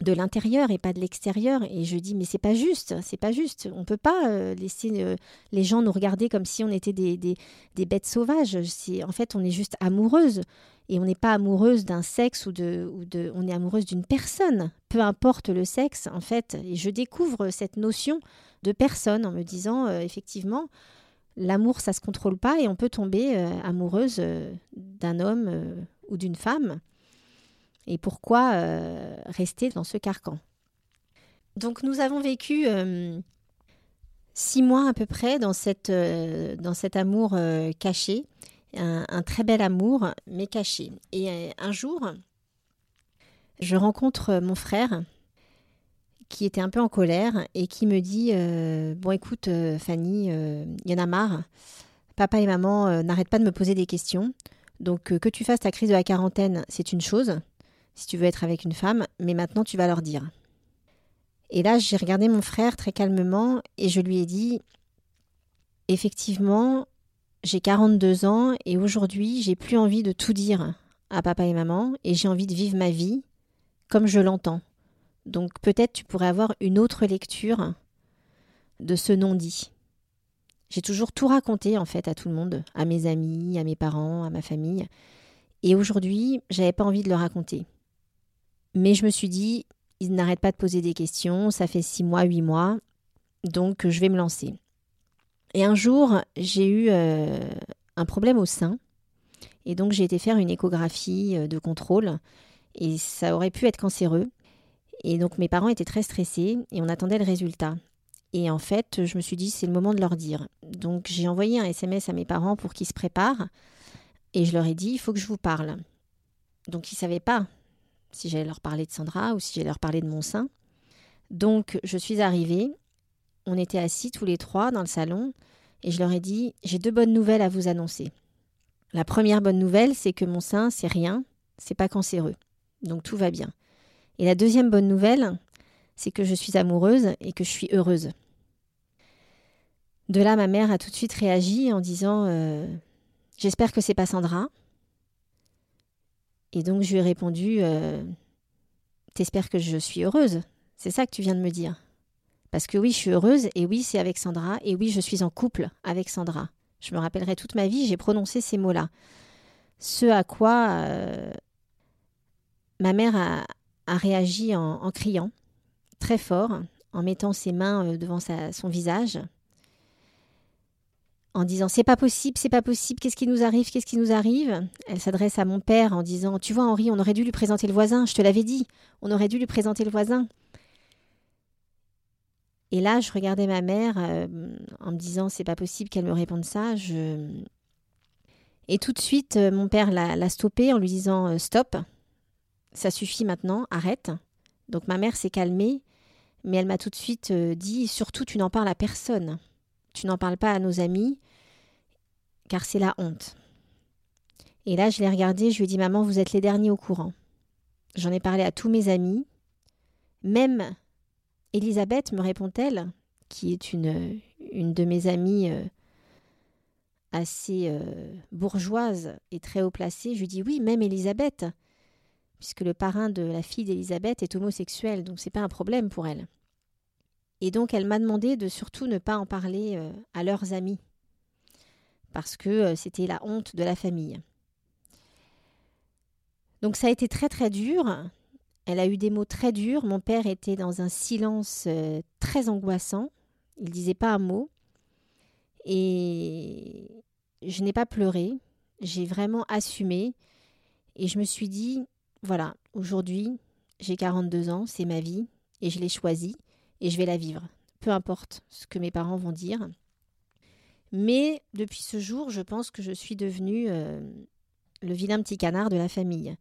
de 0.00 0.12
l'intérieur 0.12 0.70
et 0.70 0.78
pas 0.78 0.92
de 0.92 1.00
l'extérieur. 1.00 1.62
Et 1.70 1.84
je 1.84 1.96
dis 1.98 2.14
mais 2.14 2.24
c'est 2.24 2.38
pas 2.38 2.54
juste 2.54 2.94
c'est 3.02 3.16
pas 3.16 3.32
juste. 3.32 3.68
On 3.74 3.84
peut 3.84 3.96
pas 3.96 4.28
euh, 4.28 4.54
laisser 4.54 4.90
euh, 5.02 5.16
les 5.52 5.64
gens 5.64 5.82
nous 5.82 5.92
regarder 5.92 6.28
comme 6.28 6.44
si 6.44 6.64
on 6.64 6.68
était 6.68 6.92
des, 6.92 7.16
des, 7.16 7.86
bêtes 7.86 8.06
sauvages. 8.06 8.56
En 9.06 9.12
fait 9.12 9.34
on 9.34 9.44
est 9.44 9.50
juste 9.50 9.76
amoureuse. 9.80 10.42
Et 10.92 10.98
on 10.98 11.04
n'est 11.04 11.14
pas 11.14 11.32
amoureuse 11.32 11.84
d'un 11.84 12.02
sexe 12.02 12.46
ou 12.46 12.52
de, 12.52 12.90
ou 12.92 13.04
de 13.04 13.30
on 13.36 13.46
est 13.46 13.52
amoureuse 13.52 13.84
d'une 13.84 14.04
personne. 14.04 14.72
Peu 14.88 15.00
importe 15.00 15.48
le 15.48 15.64
sexe 15.64 16.08
en 16.12 16.20
fait. 16.20 16.56
Et 16.64 16.74
je 16.74 16.90
découvre 16.90 17.50
cette 17.50 17.76
notion 17.76 18.18
de 18.64 18.72
personne 18.72 19.24
en 19.24 19.30
me 19.30 19.44
disant 19.44 19.88
effectivement 20.00 20.66
l'amour, 21.40 21.80
ça 21.80 21.92
se 21.92 22.00
contrôle 22.00 22.36
pas 22.36 22.60
et 22.60 22.68
on 22.68 22.76
peut 22.76 22.90
tomber 22.90 23.36
euh, 23.36 23.48
amoureuse 23.64 24.16
euh, 24.18 24.52
d'un 24.76 25.20
homme 25.20 25.46
euh, 25.48 25.74
ou 26.08 26.16
d'une 26.16 26.36
femme. 26.36 26.80
Et 27.86 27.98
pourquoi 27.98 28.52
rester 29.26 29.70
dans 29.70 29.84
ce 29.84 29.98
carcan? 29.98 30.38
Donc 31.56 31.82
nous 31.82 32.00
avons 32.00 32.20
vécu 32.20 32.66
six 34.34 34.62
mois 34.62 34.88
à 34.88 34.92
peu 34.92 35.06
près 35.06 35.38
dans, 35.38 35.52
cette, 35.52 35.90
dans 35.90 36.74
cet 36.74 36.96
amour 36.96 37.36
caché, 37.78 38.26
un, 38.76 39.04
un, 39.08 39.22
très 39.22 39.42
bel 39.42 39.60
amour, 39.60 40.08
mais 40.26 40.46
caché. 40.46 40.92
Et 41.10 41.50
un 41.58 41.72
jour, 41.72 42.12
je 43.60 43.76
rencontre 43.76 44.40
mon 44.40 44.54
frère 44.54 45.02
qui 46.30 46.46
était 46.46 46.62
un 46.62 46.70
peu 46.70 46.80
en 46.80 46.88
colère 46.88 47.46
et 47.54 47.66
qui 47.66 47.86
me 47.86 48.00
dit 48.00 48.30
euh, 48.32 48.94
Bon, 48.96 49.10
écoute, 49.10 49.48
euh, 49.48 49.78
Fanny, 49.78 50.28
il 50.28 50.32
euh, 50.32 50.64
y 50.86 50.94
en 50.94 50.98
a 50.98 51.06
marre. 51.06 51.42
Papa 52.16 52.40
et 52.40 52.46
maman 52.46 53.02
n'arrêtent 53.02 53.28
pas 53.28 53.38
de 53.38 53.44
me 53.44 53.52
poser 53.52 53.74
des 53.74 53.86
questions. 53.86 54.34
Donc, 54.78 55.18
que 55.18 55.28
tu 55.28 55.42
fasses 55.44 55.60
ta 55.60 55.70
crise 55.70 55.88
de 55.88 55.94
la 55.94 56.04
quarantaine, 56.04 56.64
c'est 56.68 56.92
une 56.92 57.00
chose, 57.00 57.40
si 57.94 58.06
tu 58.06 58.16
veux 58.16 58.26
être 58.26 58.44
avec 58.44 58.64
une 58.64 58.72
femme, 58.72 59.06
mais 59.18 59.34
maintenant 59.34 59.64
tu 59.64 59.76
vas 59.76 59.86
leur 59.86 60.02
dire. 60.02 60.30
Et 61.50 61.62
là, 61.62 61.78
j'ai 61.78 61.96
regardé 61.96 62.28
mon 62.28 62.42
frère 62.42 62.76
très 62.76 62.92
calmement 62.92 63.60
et 63.76 63.88
je 63.88 64.00
lui 64.00 64.18
ai 64.18 64.26
dit 64.26 64.60
Effectivement, 65.88 66.86
j'ai 67.42 67.60
42 67.60 68.24
ans 68.24 68.54
et 68.64 68.76
aujourd'hui, 68.76 69.42
j'ai 69.42 69.56
plus 69.56 69.76
envie 69.76 70.02
de 70.02 70.12
tout 70.12 70.32
dire 70.32 70.74
à 71.10 71.22
papa 71.22 71.44
et 71.44 71.52
maman 71.52 71.94
et 72.04 72.14
j'ai 72.14 72.28
envie 72.28 72.46
de 72.46 72.54
vivre 72.54 72.76
ma 72.76 72.90
vie 72.90 73.24
comme 73.88 74.06
je 74.06 74.20
l'entends. 74.20 74.60
Donc 75.26 75.58
peut-être 75.60 75.92
tu 75.92 76.04
pourrais 76.04 76.28
avoir 76.28 76.54
une 76.60 76.78
autre 76.78 77.06
lecture 77.06 77.74
de 78.78 78.94
ce 78.94 79.12
non-dit. 79.12 79.72
J'ai 80.70 80.82
toujours 80.82 81.10
tout 81.10 81.26
raconté 81.26 81.76
en 81.76 81.84
fait 81.84 82.06
à 82.06 82.14
tout 82.14 82.28
le 82.28 82.34
monde, 82.34 82.62
à 82.74 82.84
mes 82.84 83.06
amis, 83.06 83.58
à 83.58 83.64
mes 83.64 83.74
parents, 83.74 84.22
à 84.22 84.30
ma 84.30 84.42
famille. 84.42 84.86
Et 85.64 85.74
aujourd'hui, 85.74 86.40
j'avais 86.48 86.72
pas 86.72 86.84
envie 86.84 87.02
de 87.02 87.08
le 87.08 87.16
raconter. 87.16 87.66
Mais 88.74 88.94
je 88.94 89.04
me 89.04 89.10
suis 89.10 89.28
dit, 89.28 89.66
ils 90.00 90.12
n'arrêtent 90.14 90.40
pas 90.40 90.52
de 90.52 90.56
poser 90.56 90.80
des 90.80 90.94
questions, 90.94 91.50
ça 91.50 91.66
fait 91.66 91.82
six 91.82 92.04
mois, 92.04 92.22
huit 92.22 92.42
mois, 92.42 92.78
donc 93.44 93.88
je 93.88 94.00
vais 94.00 94.08
me 94.08 94.16
lancer. 94.16 94.54
Et 95.54 95.64
un 95.64 95.74
jour, 95.74 96.20
j'ai 96.36 96.66
eu 96.66 96.90
euh, 96.90 97.40
un 97.96 98.04
problème 98.04 98.38
au 98.38 98.46
sein, 98.46 98.78
et 99.66 99.74
donc 99.74 99.92
j'ai 99.92 100.04
été 100.04 100.18
faire 100.18 100.36
une 100.36 100.50
échographie 100.50 101.36
euh, 101.36 101.46
de 101.48 101.58
contrôle, 101.58 102.18
et 102.74 102.98
ça 102.98 103.34
aurait 103.34 103.50
pu 103.50 103.66
être 103.66 103.76
cancéreux. 103.76 104.30
Et 105.02 105.18
donc 105.18 105.38
mes 105.38 105.48
parents 105.48 105.68
étaient 105.68 105.84
très 105.84 106.02
stressés 106.02 106.58
et 106.70 106.82
on 106.82 106.88
attendait 106.88 107.18
le 107.18 107.24
résultat. 107.24 107.76
Et 108.32 108.50
en 108.50 108.58
fait, 108.58 109.04
je 109.04 109.16
me 109.16 109.22
suis 109.22 109.36
dit, 109.36 109.50
c'est 109.50 109.66
le 109.66 109.72
moment 109.72 109.94
de 109.94 110.00
leur 110.00 110.16
dire. 110.16 110.46
Donc 110.62 111.06
j'ai 111.08 111.26
envoyé 111.26 111.58
un 111.58 111.64
SMS 111.64 112.08
à 112.08 112.12
mes 112.12 112.24
parents 112.24 112.54
pour 112.54 112.74
qu'ils 112.74 112.86
se 112.86 112.92
préparent. 112.92 113.48
Et 114.34 114.44
je 114.44 114.52
leur 114.52 114.66
ai 114.66 114.74
dit, 114.74 114.90
il 114.90 114.98
faut 114.98 115.12
que 115.12 115.18
je 115.18 115.26
vous 115.26 115.38
parle. 115.38 115.78
Donc 116.68 116.92
ils 116.92 116.94
ne 116.94 116.98
savaient 116.98 117.18
pas 117.18 117.46
si 118.12 118.28
j'allais 118.28 118.44
leur 118.44 118.60
parler 118.60 118.86
de 118.86 118.92
Sandra 118.92 119.34
ou 119.34 119.40
si 119.40 119.54
j'allais 119.54 119.66
leur 119.68 119.78
parler 119.78 120.00
de 120.00 120.06
mon 120.06 120.22
sein. 120.22 120.48
Donc 121.30 121.78
je 121.84 121.98
suis 121.98 122.20
arrivée. 122.20 122.74
On 123.46 123.56
était 123.56 123.78
assis 123.78 124.10
tous 124.10 124.24
les 124.24 124.38
trois 124.38 124.70
dans 124.70 124.80
le 124.80 124.86
salon. 124.86 125.32
Et 125.82 125.90
je 125.90 125.98
leur 125.98 126.12
ai 126.12 126.20
dit, 126.20 126.54
j'ai 126.62 126.78
deux 126.78 126.90
bonnes 126.90 127.12
nouvelles 127.12 127.42
à 127.42 127.48
vous 127.48 127.68
annoncer. 127.68 128.12
La 128.92 129.04
première 129.04 129.40
bonne 129.40 129.58
nouvelle, 129.58 129.94
c'est 129.94 130.12
que 130.12 130.24
mon 130.24 130.40
sein, 130.40 130.70
c'est 130.70 130.88
rien, 130.88 131.24
c'est 131.58 131.74
pas 131.74 131.88
cancéreux. 131.88 132.34
Donc 132.82 133.02
tout 133.02 133.16
va 133.16 133.30
bien. 133.30 133.50
Et 134.18 134.24
la 134.26 134.34
deuxième 134.34 134.70
bonne 134.70 134.88
nouvelle, 134.88 135.38
c'est 135.96 136.10
que 136.10 136.24
je 136.24 136.34
suis 136.34 136.58
amoureuse 136.58 137.08
et 137.20 137.32
que 137.32 137.44
je 137.44 137.50
suis 137.50 137.68
heureuse. 137.72 138.10
De 140.08 140.20
là, 140.20 140.34
ma 140.34 140.48
mère 140.48 140.70
a 140.70 140.78
tout 140.78 140.90
de 140.90 140.94
suite 140.94 141.12
réagi 141.12 141.72
en 141.72 141.80
disant 141.80 142.26
euh, 142.26 142.66
J'espère 143.38 143.72
que 143.72 143.80
c'est 143.80 143.94
pas 143.94 144.06
Sandra. 144.06 144.48
Et 146.52 146.62
donc 146.62 146.82
je 146.82 146.92
lui 146.92 146.98
ai 146.98 147.02
répondu 147.02 147.58
euh, 147.60 148.02
T'espères 149.14 149.48
que 149.48 149.58
je 149.58 149.76
suis 149.76 150.04
heureuse? 150.04 150.40
C'est 150.76 150.90
ça 150.90 151.04
que 151.04 151.10
tu 151.10 151.22
viens 151.22 151.34
de 151.34 151.40
me 151.40 151.50
dire? 151.50 151.82
Parce 152.50 152.66
que 152.66 152.78
oui, 152.78 152.90
je 152.90 152.96
suis 152.96 153.10
heureuse, 153.10 153.48
et 153.54 153.66
oui, 153.66 153.82
c'est 153.82 153.98
avec 153.98 154.18
Sandra, 154.18 154.58
et 154.64 154.74
oui, 154.74 154.90
je 154.90 155.00
suis 155.00 155.22
en 155.22 155.30
couple 155.30 155.68
avec 155.84 156.08
Sandra. 156.08 156.48
Je 156.80 156.94
me 156.94 157.00
rappellerai 157.00 157.36
toute 157.36 157.54
ma 157.54 157.68
vie, 157.68 157.86
j'ai 157.86 157.96
prononcé 157.96 158.40
ces 158.40 158.58
mots-là. 158.58 158.88
Ce 159.78 160.06
à 160.06 160.24
quoi 160.24 160.70
euh, 160.70 161.32
ma 162.80 162.92
mère 162.92 163.14
a, 163.14 163.44
réagi 163.96 164.54
en, 164.54 164.90
criant 164.90 165.30
très 165.98 166.18
fort, 166.18 166.60
en 166.92 167.02
mettant 167.02 167.32
ses 167.32 167.52
mains 167.52 167.84
euh, 167.84 167.96
devant 167.96 168.18
son 168.20 168.68
visage. 168.68 169.20
En 171.34 171.44
disant 171.44 171.68
c'est 171.68 171.84
pas 171.84 171.96
possible, 171.96 172.38
c'est 172.38 172.48
pas 172.48 172.62
possible, 172.62 173.00
qu'est-ce 173.00 173.16
qui 173.16 173.26
nous 173.26 173.42
arrive, 173.42 173.70
qu'est-ce 173.70 173.86
qui 173.86 173.96
nous 173.96 174.12
arrive? 174.12 174.66
Elle 174.86 175.00
s'adresse 175.00 175.38
à 175.38 175.44
mon 175.44 175.60
père 175.60 175.92
en 175.92 176.02
disant 176.02 176.38
tu 176.38 176.52
vois 176.52 176.64
Henri, 176.64 176.90
on 176.90 176.98
aurait 176.98 177.14
dû 177.14 177.24
lui 177.24 177.32
présenter 177.32 177.66
le 177.66 177.72
voisin, 177.72 178.06
je 178.06 178.14
te 178.14 178.22
l'avais 178.22 178.44
dit, 178.44 178.66
on 179.02 179.10
aurait 179.10 179.28
dû 179.28 179.38
lui 179.38 179.46
présenter 179.46 179.84
le 179.84 179.90
voisin. 179.90 180.26
Et 182.72 182.80
là, 182.80 183.00
je 183.00 183.10
regardais 183.12 183.46
ma 183.46 183.62
mère 183.62 183.94
euh, 183.98 184.28
en 184.78 184.92
me 184.92 184.96
disant 184.96 185.28
c'est 185.28 185.44
pas 185.44 185.56
possible 185.56 185.90
qu'elle 185.90 186.04
me 186.04 186.12
réponde 186.12 186.44
ça. 186.44 186.74
Et 188.68 188.78
tout 188.78 188.92
de 188.92 189.00
suite, 189.00 189.36
euh, 189.36 189.50
mon 189.50 189.68
père 189.68 189.90
l'a 189.90 190.28
stoppé 190.28 190.72
en 190.72 190.78
lui 190.78 190.86
disant 190.86 191.26
euh, 191.26 191.38
stop, 191.38 191.76
ça 192.72 192.90
suffit 192.90 193.24
maintenant, 193.24 193.66
arrête. 193.70 194.12
Donc 194.68 194.86
ma 194.86 194.98
mère 194.98 195.16
s'est 195.16 195.30
calmée, 195.30 195.82
mais 196.44 196.58
elle 196.58 196.66
m'a 196.66 196.78
tout 196.78 196.90
de 196.90 196.96
suite 196.96 197.32
dit 197.32 197.88
surtout 197.88 198.24
tu 198.24 198.38
n'en 198.38 198.50
parles 198.50 198.68
à 198.68 198.76
personne. 198.76 199.38
Tu 199.92 200.06
n'en 200.06 200.18
parles 200.18 200.36
pas 200.36 200.52
à 200.52 200.58
nos 200.58 200.80
amis, 200.80 201.18
car 202.48 202.64
c'est 202.64 202.78
la 202.78 202.94
honte. 202.98 203.36
Et 204.66 204.76
là, 204.76 204.90
je 204.90 205.00
l'ai 205.00 205.08
regardé, 205.08 205.50
je 205.50 205.58
lui 205.58 205.64
ai 205.64 205.66
dit 205.66 205.78
Maman, 205.78 206.02
vous 206.02 206.18
êtes 206.18 206.32
les 206.32 206.40
derniers 206.40 206.70
au 206.70 206.76
courant. 206.76 207.12
J'en 207.96 208.12
ai 208.12 208.20
parlé 208.20 208.42
à 208.42 208.52
tous 208.52 208.68
mes 208.68 208.88
amis. 208.88 209.26
Même 210.22 210.74
Elisabeth, 211.52 212.12
me 212.12 212.20
répond-elle, 212.20 212.90
qui 213.28 213.52
est 213.52 213.72
une, 213.72 214.20
une 214.52 214.74
de 214.74 214.84
mes 214.84 215.06
amies 215.06 215.50
euh, 215.50 215.64
assez 217.12 217.68
euh, 217.68 218.12
bourgeoise 218.32 219.16
et 219.30 219.40
très 219.40 219.62
haut 219.62 219.70
placée, 219.70 220.14
je 220.14 220.20
lui 220.20 220.28
dis 220.28 220.42
Oui, 220.42 220.60
même 220.60 220.82
Elisabeth, 220.82 221.46
puisque 222.38 222.60
le 222.60 222.74
parrain 222.74 223.10
de 223.10 223.22
la 223.22 223.42
fille 223.42 223.64
d'Elisabeth 223.64 224.22
est 224.22 224.36
homosexuel, 224.36 225.04
donc 225.04 225.18
c'est 225.18 225.30
pas 225.30 225.40
un 225.40 225.48
problème 225.48 225.88
pour 225.88 226.06
elle. 226.06 226.26
Et 227.40 227.50
donc 227.50 227.72
elle 227.72 227.86
m'a 227.86 227.98
demandé 227.98 228.36
de 228.36 228.48
surtout 228.48 228.86
ne 228.86 228.98
pas 228.98 229.16
en 229.16 229.26
parler 229.26 229.76
euh, 229.76 229.90
à 230.14 230.22
leurs 230.22 230.52
amis, 230.52 230.78
parce 232.12 232.36
que 232.36 232.50
euh, 232.50 232.76
c'était 232.76 233.06
la 233.06 233.18
honte 233.24 233.56
de 233.56 233.64
la 233.64 233.76
famille. 233.76 234.20
Donc 236.62 236.76
ça 236.76 236.88
a 236.88 236.90
été 236.90 237.08
très 237.08 237.28
très 237.28 237.48
dur. 237.48 237.84
Elle 238.66 238.78
a 238.78 238.86
eu 238.86 238.98
des 238.98 239.10
mots 239.10 239.24
très 239.24 239.52
durs. 239.52 239.84
Mon 239.84 240.00
père 240.00 240.26
était 240.26 240.56
dans 240.56 240.82
un 240.82 240.90
silence 240.90 241.64
euh, 241.66 242.02
très 242.20 242.50
angoissant. 242.50 243.10
Il 243.56 243.70
disait 243.70 243.94
pas 243.94 244.12
un 244.12 244.18
mot. 244.18 244.50
Et 245.64 246.86
je 247.42 247.62
n'ai 247.62 247.72
pas 247.72 247.86
pleuré. 247.86 248.34
J'ai 248.82 249.06
vraiment 249.06 249.44
assumé. 249.48 250.14
Et 250.96 251.08
je 251.08 251.18
me 251.18 251.24
suis 251.24 251.48
dit, 251.48 251.82
voilà, 252.22 252.54
aujourd'hui, 252.74 253.38
j'ai 253.78 253.96
42 253.96 254.50
ans, 254.50 254.66
c'est 254.66 254.84
ma 254.84 255.00
vie, 255.00 255.26
et 255.62 255.70
je 255.70 255.78
l'ai 255.78 255.88
choisie 255.88 256.36
et 256.80 256.90
je 256.90 256.96
vais 256.96 257.06
la 257.06 257.16
vivre, 257.16 257.42
peu 257.80 257.90
importe 257.90 258.42
ce 258.48 258.66
que 258.66 258.78
mes 258.78 258.90
parents 258.90 259.16
vont 259.16 259.32
dire. 259.32 259.68
Mais 260.92 261.42
depuis 261.54 261.82
ce 261.82 262.00
jour, 262.00 262.30
je 262.30 262.40
pense 262.40 262.70
que 262.70 262.82
je 262.82 262.92
suis 262.92 263.16
devenue 263.16 263.66
euh, 263.68 264.00
le 264.82 264.92
vilain 264.92 265.22
petit 265.22 265.38
canard 265.38 265.70
de 265.70 265.76
la 265.76 265.88
famille. 265.88 266.36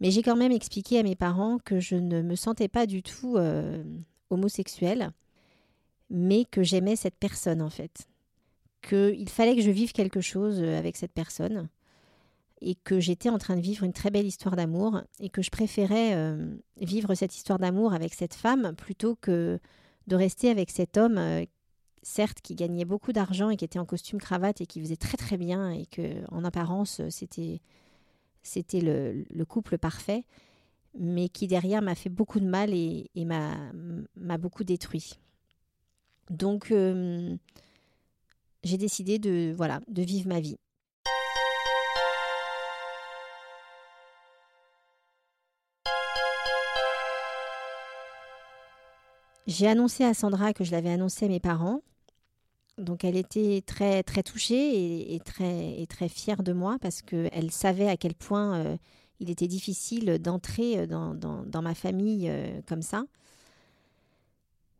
Mais 0.00 0.10
j'ai 0.10 0.22
quand 0.22 0.36
même 0.36 0.52
expliqué 0.52 0.98
à 0.98 1.02
mes 1.02 1.16
parents 1.16 1.58
que 1.58 1.80
je 1.80 1.96
ne 1.96 2.22
me 2.22 2.36
sentais 2.36 2.68
pas 2.68 2.86
du 2.86 3.02
tout 3.02 3.36
euh, 3.36 3.82
homosexuelle, 4.30 5.10
mais 6.10 6.44
que 6.44 6.62
j'aimais 6.62 6.96
cette 6.96 7.16
personne 7.16 7.60
en 7.60 7.70
fait. 7.70 8.06
Qu'il 8.82 9.28
fallait 9.28 9.56
que 9.56 9.62
je 9.62 9.72
vive 9.72 9.92
quelque 9.92 10.20
chose 10.20 10.60
euh, 10.62 10.78
avec 10.78 10.96
cette 10.96 11.12
personne 11.12 11.68
et 12.60 12.74
que 12.74 13.00
j'étais 13.00 13.28
en 13.28 13.38
train 13.38 13.56
de 13.56 13.60
vivre 13.60 13.84
une 13.84 13.92
très 13.92 14.10
belle 14.10 14.26
histoire 14.26 14.56
d'amour 14.56 15.02
et 15.20 15.28
que 15.28 15.42
je 15.42 15.50
préférais 15.50 16.14
euh, 16.14 16.54
vivre 16.80 17.14
cette 17.14 17.36
histoire 17.36 17.58
d'amour 17.58 17.92
avec 17.92 18.14
cette 18.14 18.34
femme 18.34 18.74
plutôt 18.76 19.16
que 19.16 19.58
de 20.06 20.16
rester 20.16 20.50
avec 20.50 20.70
cet 20.70 20.96
homme, 20.96 21.18
euh, 21.18 21.44
certes 22.02 22.40
qui 22.40 22.54
gagnait 22.54 22.84
beaucoup 22.84 23.12
d'argent 23.12 23.50
et 23.50 23.56
qui 23.56 23.64
était 23.64 23.78
en 23.78 23.84
costume 23.84 24.20
cravate 24.20 24.60
et 24.60 24.66
qui 24.66 24.80
faisait 24.80 24.96
très 24.96 25.16
très 25.16 25.36
bien 25.36 25.70
et 25.70 25.86
que 25.86 26.24
en 26.30 26.44
apparence 26.44 27.02
c'était 27.10 27.60
c'était 28.42 28.80
le, 28.80 29.44
couple 29.44 29.78
parfait, 29.78 30.24
mais 30.98 31.28
qui 31.28 31.46
derrière 31.46 31.82
m'a 31.82 31.94
fait 31.94 32.08
beaucoup 32.08 32.40
de 32.40 32.46
mal 32.46 32.72
et, 32.72 33.10
m'a 33.24 34.38
beaucoup 34.38 34.64
détruit. 34.64 35.18
Donc 36.30 36.70
euh, 36.70 37.36
j'ai 38.64 38.76
décidé 38.76 39.18
de 39.18 39.52
voilà 39.56 39.80
de 39.88 40.02
vivre 40.02 40.28
ma 40.28 40.40
vie. 40.40 40.58
J'ai 49.48 49.66
annoncé 49.66 50.04
à 50.04 50.12
Sandra 50.12 50.52
que 50.52 50.62
je 50.62 50.72
l'avais 50.72 50.90
annoncé 50.90 51.24
à 51.24 51.28
mes 51.28 51.40
parents. 51.40 51.80
Donc 52.76 53.02
elle 53.02 53.16
était 53.16 53.62
très 53.64 54.02
très 54.02 54.22
touchée 54.22 55.14
et, 55.14 55.20
très 55.20 55.86
très 55.88 56.10
fière 56.10 56.42
de 56.42 56.52
moi 56.52 56.76
parce 56.80 57.00
qu'elle 57.00 57.50
savait 57.50 57.88
à 57.88 57.96
quel 57.96 58.14
point 58.14 58.58
euh, 58.58 58.76
il 59.20 59.30
était 59.30 59.48
difficile 59.48 60.18
d'entrer 60.18 60.80
euh, 60.80 60.86
dans, 60.86 61.14
dans, 61.14 61.62
ma 61.62 61.74
famille 61.74 62.28
euh, 62.28 62.60
comme 62.68 62.82
ça. 62.82 63.04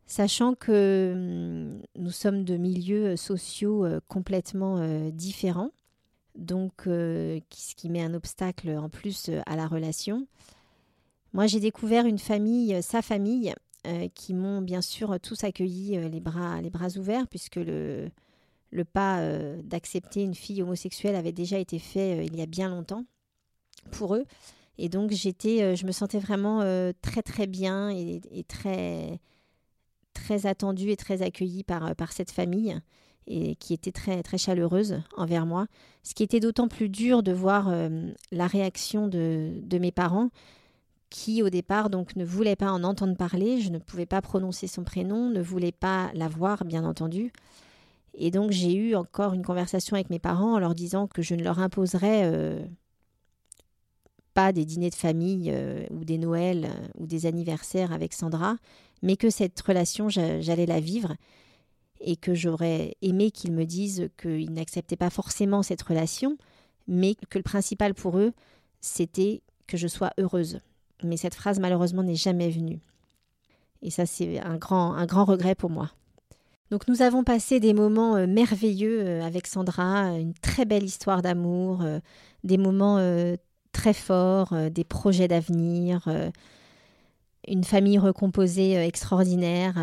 Sachant 0.06 0.54
que 0.54 1.12
hum, 1.14 1.82
nous 1.96 2.10
sommes 2.10 2.44
de 2.44 2.58
milieux 2.58 3.16
sociaux 3.16 3.86
complètement 4.06 5.10
différents, 5.10 5.70
donc 6.34 6.82
ce 6.84 7.74
qui 7.74 7.88
met 7.88 8.02
un 8.02 8.12
obstacle 8.12 8.68
en 8.76 8.90
plus 8.90 9.30
à 9.46 9.56
la 9.56 9.66
relation. 9.66 10.26
Moi 11.32 11.46
j'ai 11.46 11.60
découvert 11.60 12.04
une 12.04 12.18
famille, 12.18 12.82
sa 12.82 13.00
famille, 13.02 13.54
euh, 13.86 14.08
qui 14.12 14.34
m'ont 14.34 14.60
bien 14.60 14.82
sûr 14.82 15.20
tous 15.20 15.44
accueilli 15.44 15.96
euh, 15.96 16.08
les, 16.08 16.18
bras, 16.18 16.60
les 16.60 16.68
bras 16.68 16.88
ouverts, 16.96 17.28
puisque 17.28 17.56
le, 17.56 18.10
le 18.72 18.84
pas 18.84 19.20
euh, 19.20 19.62
d'accepter 19.62 20.22
une 20.22 20.34
fille 20.34 20.62
homosexuelle 20.62 21.14
avait 21.14 21.32
déjà 21.32 21.58
été 21.58 21.78
fait 21.78 22.26
il 22.26 22.34
y 22.34 22.42
a 22.42 22.46
bien 22.46 22.68
longtemps 22.68 23.04
pour 23.92 24.16
eux. 24.16 24.24
Et 24.78 24.88
donc 24.88 25.12
j'étais, 25.12 25.76
je 25.76 25.86
me 25.86 25.92
sentais 25.92 26.18
vraiment 26.18 26.60
très 27.02 27.22
très 27.22 27.46
bien 27.48 27.90
et, 27.90 28.20
très 28.46 29.18
très 30.12 30.46
attendue 30.46 30.90
et 30.90 30.96
très 30.96 31.22
accueillie 31.22 31.64
par, 31.64 31.96
par 31.96 32.12
cette 32.12 32.30
famille 32.30 32.78
et 33.26 33.56
qui 33.56 33.74
était 33.74 33.90
très 33.90 34.22
très 34.22 34.38
chaleureuse 34.38 35.02
envers 35.16 35.46
moi. 35.46 35.66
Ce 36.04 36.14
qui 36.14 36.22
était 36.22 36.38
d'autant 36.38 36.68
plus 36.68 36.88
dur 36.88 37.24
de 37.24 37.32
voir 37.32 37.72
la 38.30 38.46
réaction 38.46 39.08
de, 39.08 39.54
de 39.62 39.78
mes 39.78 39.90
parents 39.90 40.30
qui 41.10 41.42
au 41.42 41.50
départ 41.50 41.90
donc 41.90 42.16
ne 42.16 42.24
voulait 42.24 42.56
pas 42.56 42.70
en 42.70 42.84
entendre 42.84 43.16
parler, 43.16 43.60
je 43.60 43.70
ne 43.70 43.78
pouvais 43.78 44.06
pas 44.06 44.20
prononcer 44.20 44.66
son 44.66 44.84
prénom, 44.84 45.30
ne 45.30 45.40
voulait 45.40 45.72
pas 45.72 46.10
la 46.14 46.28
voir 46.28 46.64
bien 46.64 46.84
entendu. 46.84 47.32
Et 48.14 48.30
donc 48.30 48.50
j'ai 48.50 48.74
eu 48.74 48.94
encore 48.94 49.32
une 49.32 49.44
conversation 49.44 49.94
avec 49.94 50.10
mes 50.10 50.18
parents 50.18 50.54
en 50.54 50.58
leur 50.58 50.74
disant 50.74 51.06
que 51.06 51.22
je 51.22 51.34
ne 51.34 51.42
leur 51.42 51.60
imposerais 51.60 52.22
euh, 52.24 52.64
pas 54.34 54.52
des 54.52 54.64
dîners 54.64 54.90
de 54.90 54.94
famille 54.94 55.50
euh, 55.52 55.86
ou 55.90 56.04
des 56.04 56.18
Noëls 56.18 56.66
euh, 56.66 56.88
ou 56.98 57.06
des 57.06 57.26
anniversaires 57.26 57.92
avec 57.92 58.12
Sandra, 58.12 58.56
mais 59.02 59.16
que 59.16 59.30
cette 59.30 59.60
relation 59.60 60.08
j'allais 60.08 60.66
la 60.66 60.80
vivre 60.80 61.14
et 62.00 62.16
que 62.16 62.34
j'aurais 62.34 62.96
aimé 63.02 63.30
qu'ils 63.30 63.52
me 63.52 63.64
disent 63.64 64.10
qu'ils 64.20 64.52
n'acceptaient 64.52 64.96
pas 64.96 65.10
forcément 65.10 65.62
cette 65.62 65.82
relation, 65.82 66.38
mais 66.86 67.14
que 67.14 67.38
le 67.38 67.42
principal 67.42 67.94
pour 67.94 68.18
eux 68.18 68.32
c'était 68.80 69.42
que 69.66 69.76
je 69.76 69.88
sois 69.88 70.10
heureuse 70.18 70.60
mais 71.02 71.16
cette 71.16 71.34
phrase, 71.34 71.60
malheureusement, 71.60 72.02
n'est 72.02 72.14
jamais 72.14 72.50
venue. 72.50 72.80
Et 73.82 73.90
ça, 73.90 74.06
c'est 74.06 74.40
un 74.40 74.56
grand, 74.56 74.94
un 74.94 75.06
grand 75.06 75.24
regret 75.24 75.54
pour 75.54 75.70
moi. 75.70 75.90
Donc 76.70 76.86
nous 76.86 77.00
avons 77.00 77.24
passé 77.24 77.60
des 77.60 77.72
moments 77.72 78.16
euh, 78.16 78.26
merveilleux 78.26 79.00
euh, 79.00 79.22
avec 79.22 79.46
Sandra, 79.46 80.18
une 80.18 80.34
très 80.34 80.64
belle 80.64 80.84
histoire 80.84 81.22
d'amour, 81.22 81.82
euh, 81.82 81.98
des 82.44 82.58
moments 82.58 82.98
très 83.72 83.92
forts, 83.92 84.54
des 84.70 84.84
projets 84.84 85.28
d'avenir, 85.28 86.08
une 87.46 87.64
famille 87.64 87.98
recomposée 87.98 88.74
extraordinaire 88.74 89.74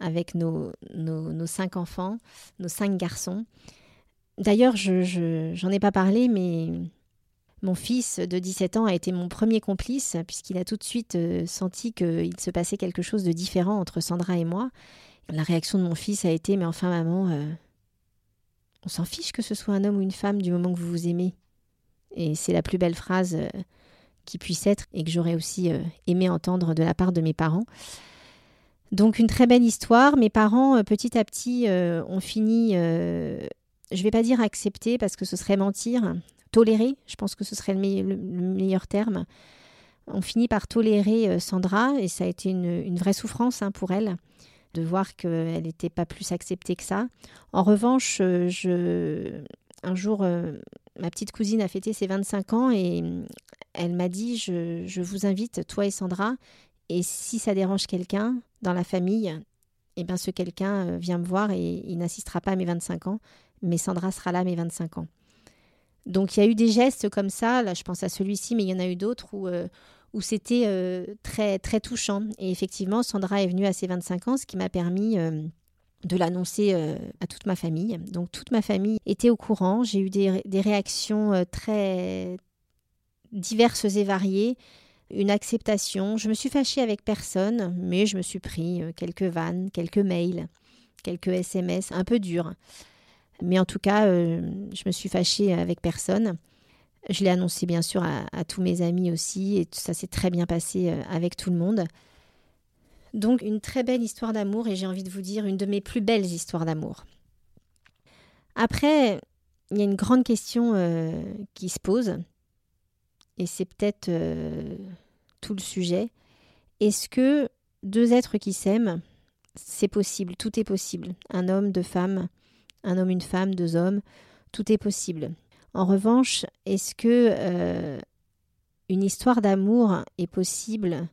avec 0.00 0.36
nos, 0.36 0.70
nos, 0.94 1.46
cinq 1.46 1.76
enfants, 1.76 2.18
nos 2.60 2.68
cinq 2.68 2.96
garçons. 2.96 3.44
D'ailleurs, 4.38 4.76
je 4.76 5.64
n'en 5.64 5.72
ai 5.72 5.80
pas 5.80 5.90
parlé, 5.90 6.28
mais 6.28 6.68
mon 7.64 7.74
fils 7.74 8.20
de 8.20 8.38
17 8.38 8.76
ans 8.76 8.84
a 8.84 8.94
été 8.94 9.10
mon 9.10 9.28
premier 9.28 9.60
complice 9.60 10.16
puisqu'il 10.26 10.58
a 10.58 10.64
tout 10.64 10.76
de 10.76 10.84
suite 10.84 11.14
euh, 11.14 11.46
senti 11.46 11.94
qu'il 11.94 12.38
se 12.38 12.50
passait 12.50 12.76
quelque 12.76 13.00
chose 13.00 13.24
de 13.24 13.32
différent 13.32 13.80
entre 13.80 14.00
Sandra 14.00 14.36
et 14.36 14.44
moi. 14.44 14.70
La 15.30 15.42
réaction 15.42 15.78
de 15.78 15.84
mon 15.84 15.94
fils 15.94 16.26
a 16.26 16.30
été 16.30 16.58
Mais 16.58 16.66
enfin, 16.66 16.90
maman, 16.90 17.30
euh, 17.30 17.50
on 18.84 18.90
s'en 18.90 19.06
fiche 19.06 19.32
que 19.32 19.40
ce 19.40 19.54
soit 19.54 19.74
un 19.74 19.82
homme 19.84 19.96
ou 19.96 20.02
une 20.02 20.10
femme 20.10 20.42
du 20.42 20.52
moment 20.52 20.74
que 20.74 20.78
vous 20.78 20.90
vous 20.90 21.08
aimez. 21.08 21.34
Et 22.14 22.34
c'est 22.34 22.52
la 22.52 22.62
plus 22.62 22.76
belle 22.76 22.94
phrase 22.94 23.34
euh, 23.34 23.48
qui 24.26 24.36
puisse 24.36 24.66
être 24.66 24.84
et 24.92 25.02
que 25.02 25.10
j'aurais 25.10 25.34
aussi 25.34 25.70
aimé 26.06 26.28
entendre 26.28 26.74
de 26.74 26.82
la 26.82 26.94
part 26.94 27.12
de 27.12 27.22
mes 27.22 27.34
parents. 27.34 27.64
Donc 28.92 29.18
une 29.18 29.26
très 29.26 29.46
belle 29.46 29.64
histoire. 29.64 30.16
Mes 30.16 30.30
parents, 30.30 30.82
petit 30.84 31.18
à 31.18 31.24
petit, 31.24 31.66
ont 31.68 32.20
fini, 32.20 32.72
je 32.72 33.46
ne 33.90 34.02
vais 34.02 34.10
pas 34.10 34.22
dire 34.22 34.40
accepter 34.40 34.96
parce 34.96 35.16
que 35.16 35.26
ce 35.26 35.36
serait 35.36 35.58
mentir, 35.58 36.14
tolérer, 36.54 36.94
je 37.06 37.16
pense 37.16 37.34
que 37.34 37.42
ce 37.42 37.56
serait 37.56 37.74
le, 37.74 37.80
meilleur 37.80 38.86
terme. 38.86 39.24
On 40.06 40.20
finit 40.20 40.46
par 40.46 40.68
tolérer 40.68 41.28
euh, 41.28 41.38
Sandra 41.40 41.94
et 41.98 42.06
ça 42.06 42.22
a 42.24 42.26
été 42.28 42.50
une, 42.50 42.96
vraie 42.96 43.12
souffrance 43.12 43.60
hein, 43.60 43.72
pour 43.72 43.90
elle 43.90 44.16
de 44.74 44.82
voir 44.82 45.16
qu'elle 45.16 45.62
n'était 45.62 45.90
pas 45.90 46.06
plus 46.06 46.30
acceptée 46.30 46.76
que 46.76 46.84
ça. 46.84 47.08
En 47.52 47.64
revanche, 47.64 48.18
je... 48.18 49.42
un 49.82 49.94
jour, 49.94 50.22
ma 50.98 51.10
petite 51.10 51.30
cousine 51.30 51.62
a 51.62 51.68
fêté 51.68 51.92
ses 51.92 52.08
25 52.08 52.52
ans 52.52 52.70
et 52.72 53.04
elle 53.72 53.94
m'a 53.94 54.08
dit 54.08 54.36
je, 54.36 54.82
je, 54.84 55.00
vous 55.00 55.26
invite, 55.26 55.64
toi 55.68 55.86
et 55.86 55.92
Sandra, 55.92 56.34
et 56.88 57.04
si 57.04 57.38
ça 57.38 57.54
dérange 57.54 57.86
quelqu'un 57.86 58.36
dans 58.62 58.72
la 58.72 58.82
famille, 58.82 59.40
eh 59.96 60.02
bien 60.02 60.16
ce 60.16 60.32
quelqu'un 60.32 60.96
vient 60.98 61.18
me 61.18 61.24
voir 61.24 61.52
et 61.52 61.82
il 61.86 61.98
n'assistera 61.98 62.40
pas 62.40 62.52
à 62.52 62.56
mes 62.56 62.64
25 62.64 63.06
ans, 63.06 63.20
mais 63.62 63.78
Sandra 63.78 64.10
sera 64.10 64.32
là 64.32 64.40
à 64.40 64.44
mes 64.44 64.56
25 64.56 64.98
ans. 64.98 65.06
Donc 66.06 66.36
il 66.36 66.40
y 66.40 66.42
a 66.42 66.46
eu 66.46 66.54
des 66.54 66.68
gestes 66.68 67.08
comme 67.08 67.30
ça, 67.30 67.62
là 67.62 67.74
je 67.74 67.82
pense 67.82 68.02
à 68.02 68.08
celui-ci, 68.08 68.54
mais 68.54 68.64
il 68.64 68.68
y 68.68 68.74
en 68.74 68.78
a 68.78 68.86
eu 68.86 68.96
d'autres 68.96 69.32
où, 69.32 69.48
euh, 69.48 69.68
c'était 70.20 70.64
euh, 70.66 71.06
très, 71.22 71.58
très 71.58 71.80
touchant. 71.80 72.22
Et 72.38 72.50
effectivement, 72.50 73.02
Sandra 73.02 73.42
est 73.42 73.48
venue 73.48 73.66
à 73.66 73.72
ses 73.72 73.86
25 73.86 74.28
ans, 74.28 74.36
ce 74.36 74.46
qui 74.46 74.56
m'a 74.56 74.68
permis 74.68 75.18
euh, 75.18 75.42
de 76.04 76.16
l'annoncer 76.16 76.74
à 77.20 77.26
toute 77.26 77.46
ma 77.46 77.56
famille. 77.56 77.98
Donc 77.98 78.30
toute 78.30 78.50
ma 78.50 78.62
famille 78.62 78.98
était 79.06 79.30
au 79.30 79.36
courant, 79.36 79.82
j'ai 79.82 80.00
eu 80.00 80.10
des, 80.10 80.42
des, 80.44 80.60
réactions 80.60 81.44
très 81.50 82.36
diverses 83.32 83.86
et 83.86 84.04
variées, 84.04 84.56
une 85.10 85.30
acceptation. 85.30 86.18
Je 86.18 86.28
me 86.28 86.34
suis 86.34 86.50
fâchée 86.50 86.82
avec 86.82 87.04
personne, 87.04 87.74
mais 87.78 88.04
je 88.04 88.18
me 88.18 88.22
suis 88.22 88.38
pris 88.38 88.82
quelques 88.96 89.22
vannes, 89.22 89.70
quelques 89.70 89.96
mails, 89.96 90.48
quelques 91.02 91.28
SMS 91.28 91.90
un 91.90 92.04
peu 92.04 92.18
durs. 92.18 92.52
Mais 93.42 93.58
en 93.58 93.64
tout 93.64 93.78
cas, 93.78 94.06
euh, 94.06 94.40
je 94.72 94.82
me 94.86 94.92
suis 94.92 95.08
fâchée 95.08 95.52
avec 95.52 95.80
personne. 95.80 96.36
Je 97.10 97.22
l'ai 97.22 97.30
annoncé 97.30 97.66
bien 97.66 97.82
sûr 97.82 98.02
à, 98.02 98.44
tous 98.44 98.62
mes 98.62 98.80
amis 98.80 99.10
aussi 99.10 99.58
et 99.58 99.68
ça 99.72 99.92
s'est 99.92 100.06
très 100.06 100.30
bien 100.30 100.46
passé 100.46 100.90
euh, 100.90 101.02
avec 101.10 101.36
tout 101.36 101.50
le 101.50 101.56
monde. 101.56 101.84
Donc 103.12 103.42
une 103.42 103.60
très 103.60 103.82
belle 103.82 104.02
histoire 104.02 104.32
d'amour 104.32 104.68
et 104.68 104.76
j'ai 104.76 104.86
envie 104.86 105.02
de 105.02 105.10
vous 105.10 105.20
dire 105.20 105.44
une 105.44 105.56
de 105.56 105.66
mes 105.66 105.80
plus 105.80 106.00
belles 106.00 106.24
histoires 106.24 106.64
d'amour. 106.64 107.04
Après, 108.54 109.20
il 109.70 109.78
y 109.78 109.80
a 109.80 109.84
une 109.84 109.96
grande 109.96 110.24
question 110.24 110.72
euh, 110.74 111.22
qui 111.52 111.68
se 111.68 111.78
pose 111.78 112.18
et 113.36 113.46
c'est 113.46 113.64
peut-être 113.64 114.10
tout 115.40 115.54
le 115.54 115.60
sujet. 115.60 116.10
Est-ce 116.80 117.08
que 117.08 117.48
deux 117.82 118.12
êtres 118.12 118.38
qui 118.38 118.52
s'aiment, 118.52 119.00
c'est 119.56 119.88
possible, 119.88 120.36
tout 120.36 120.58
est 120.58 120.64
possible, 120.64 121.14
un 121.30 121.48
homme, 121.48 121.72
deux 121.72 121.82
femmes, 121.82 122.28
un 122.84 122.98
homme, 122.98 123.10
une 123.10 123.20
femme, 123.20 123.54
deux 123.54 123.76
hommes, 123.76 124.00
tout 124.52 124.70
est 124.70 124.78
possible. 124.78 125.32
En 125.72 125.84
revanche, 125.84 126.46
est-ce 126.66 126.94
que 126.94 127.28
euh, 127.30 127.98
une 128.88 129.02
histoire 129.02 129.42
d'amour 129.42 130.04
est 130.18 130.28
possible 130.28 131.08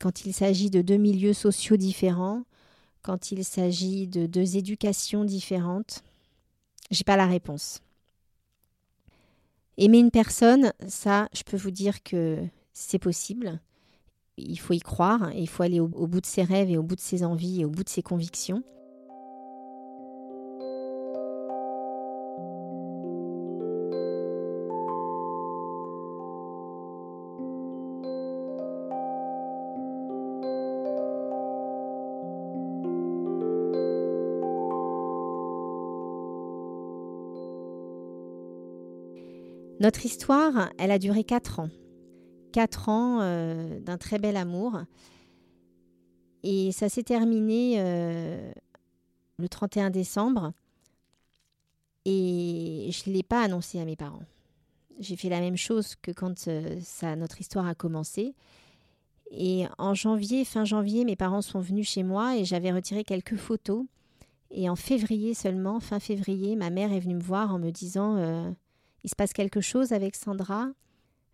quand 0.00 0.24
il 0.24 0.34
s'agit 0.34 0.70
de 0.70 0.82
deux 0.82 0.96
milieux 0.96 1.32
sociaux 1.32 1.76
différents, 1.76 2.42
quand 3.02 3.30
il 3.30 3.44
s'agit 3.44 4.08
de 4.08 4.26
deux 4.26 4.56
éducations 4.56 5.24
différentes? 5.24 6.02
J'ai 6.90 7.04
pas 7.04 7.16
la 7.16 7.26
réponse. 7.26 7.80
Aimer 9.76 9.98
une 9.98 10.10
personne, 10.10 10.72
ça, 10.88 11.28
je 11.32 11.44
peux 11.44 11.56
vous 11.56 11.70
dire 11.70 12.02
que 12.02 12.38
c'est 12.72 12.98
possible. 12.98 13.60
Il 14.36 14.58
faut 14.58 14.72
y 14.72 14.80
croire, 14.80 15.32
il 15.34 15.48
faut 15.48 15.62
aller 15.62 15.78
au 15.78 15.86
bout 15.88 16.20
de 16.20 16.26
ses 16.26 16.42
rêves 16.42 16.70
et 16.70 16.78
au 16.78 16.82
bout 16.82 16.96
de 16.96 17.00
ses 17.00 17.24
envies 17.24 17.60
et 17.60 17.64
au 17.64 17.70
bout 17.70 17.84
de 17.84 17.88
ses 17.88 18.02
convictions. 18.02 18.64
Notre 39.80 40.04
histoire, 40.04 40.70
elle 40.76 40.90
a 40.90 40.98
duré 40.98 41.22
quatre 41.22 41.60
ans. 41.60 41.70
Quatre 42.52 42.88
ans 42.88 43.20
euh, 43.20 43.78
d'un 43.78 43.96
très 43.96 44.18
bel 44.18 44.36
amour. 44.36 44.80
Et 46.42 46.72
ça 46.72 46.88
s'est 46.88 47.04
terminé 47.04 47.76
euh, 47.78 48.50
le 49.38 49.48
31 49.48 49.90
décembre. 49.90 50.52
Et 52.04 52.90
je 52.92 53.08
ne 53.08 53.14
l'ai 53.14 53.22
pas 53.22 53.42
annoncé 53.42 53.78
à 53.78 53.84
mes 53.84 53.94
parents. 53.94 54.22
J'ai 54.98 55.14
fait 55.14 55.28
la 55.28 55.38
même 55.38 55.56
chose 55.56 55.94
que 55.94 56.10
quand 56.10 56.48
euh, 56.48 56.80
notre 57.16 57.40
histoire 57.40 57.68
a 57.68 57.76
commencé. 57.76 58.34
Et 59.30 59.66
en 59.76 59.94
janvier, 59.94 60.44
fin 60.44 60.64
janvier, 60.64 61.04
mes 61.04 61.16
parents 61.16 61.42
sont 61.42 61.60
venus 61.60 61.88
chez 61.88 62.02
moi 62.02 62.36
et 62.36 62.44
j'avais 62.44 62.72
retiré 62.72 63.04
quelques 63.04 63.36
photos. 63.36 63.84
Et 64.50 64.68
en 64.68 64.76
février 64.76 65.34
seulement, 65.34 65.78
fin 65.78 66.00
février, 66.00 66.56
ma 66.56 66.70
mère 66.70 66.92
est 66.92 67.00
venue 67.00 67.14
me 67.14 67.22
voir 67.22 67.54
en 67.54 67.58
me 67.58 67.70
disant 67.70 68.16
il 69.04 69.10
se 69.10 69.16
passe 69.16 69.32
quelque 69.32 69.60
chose 69.60 69.92
avec 69.92 70.16
Sandra 70.16 70.70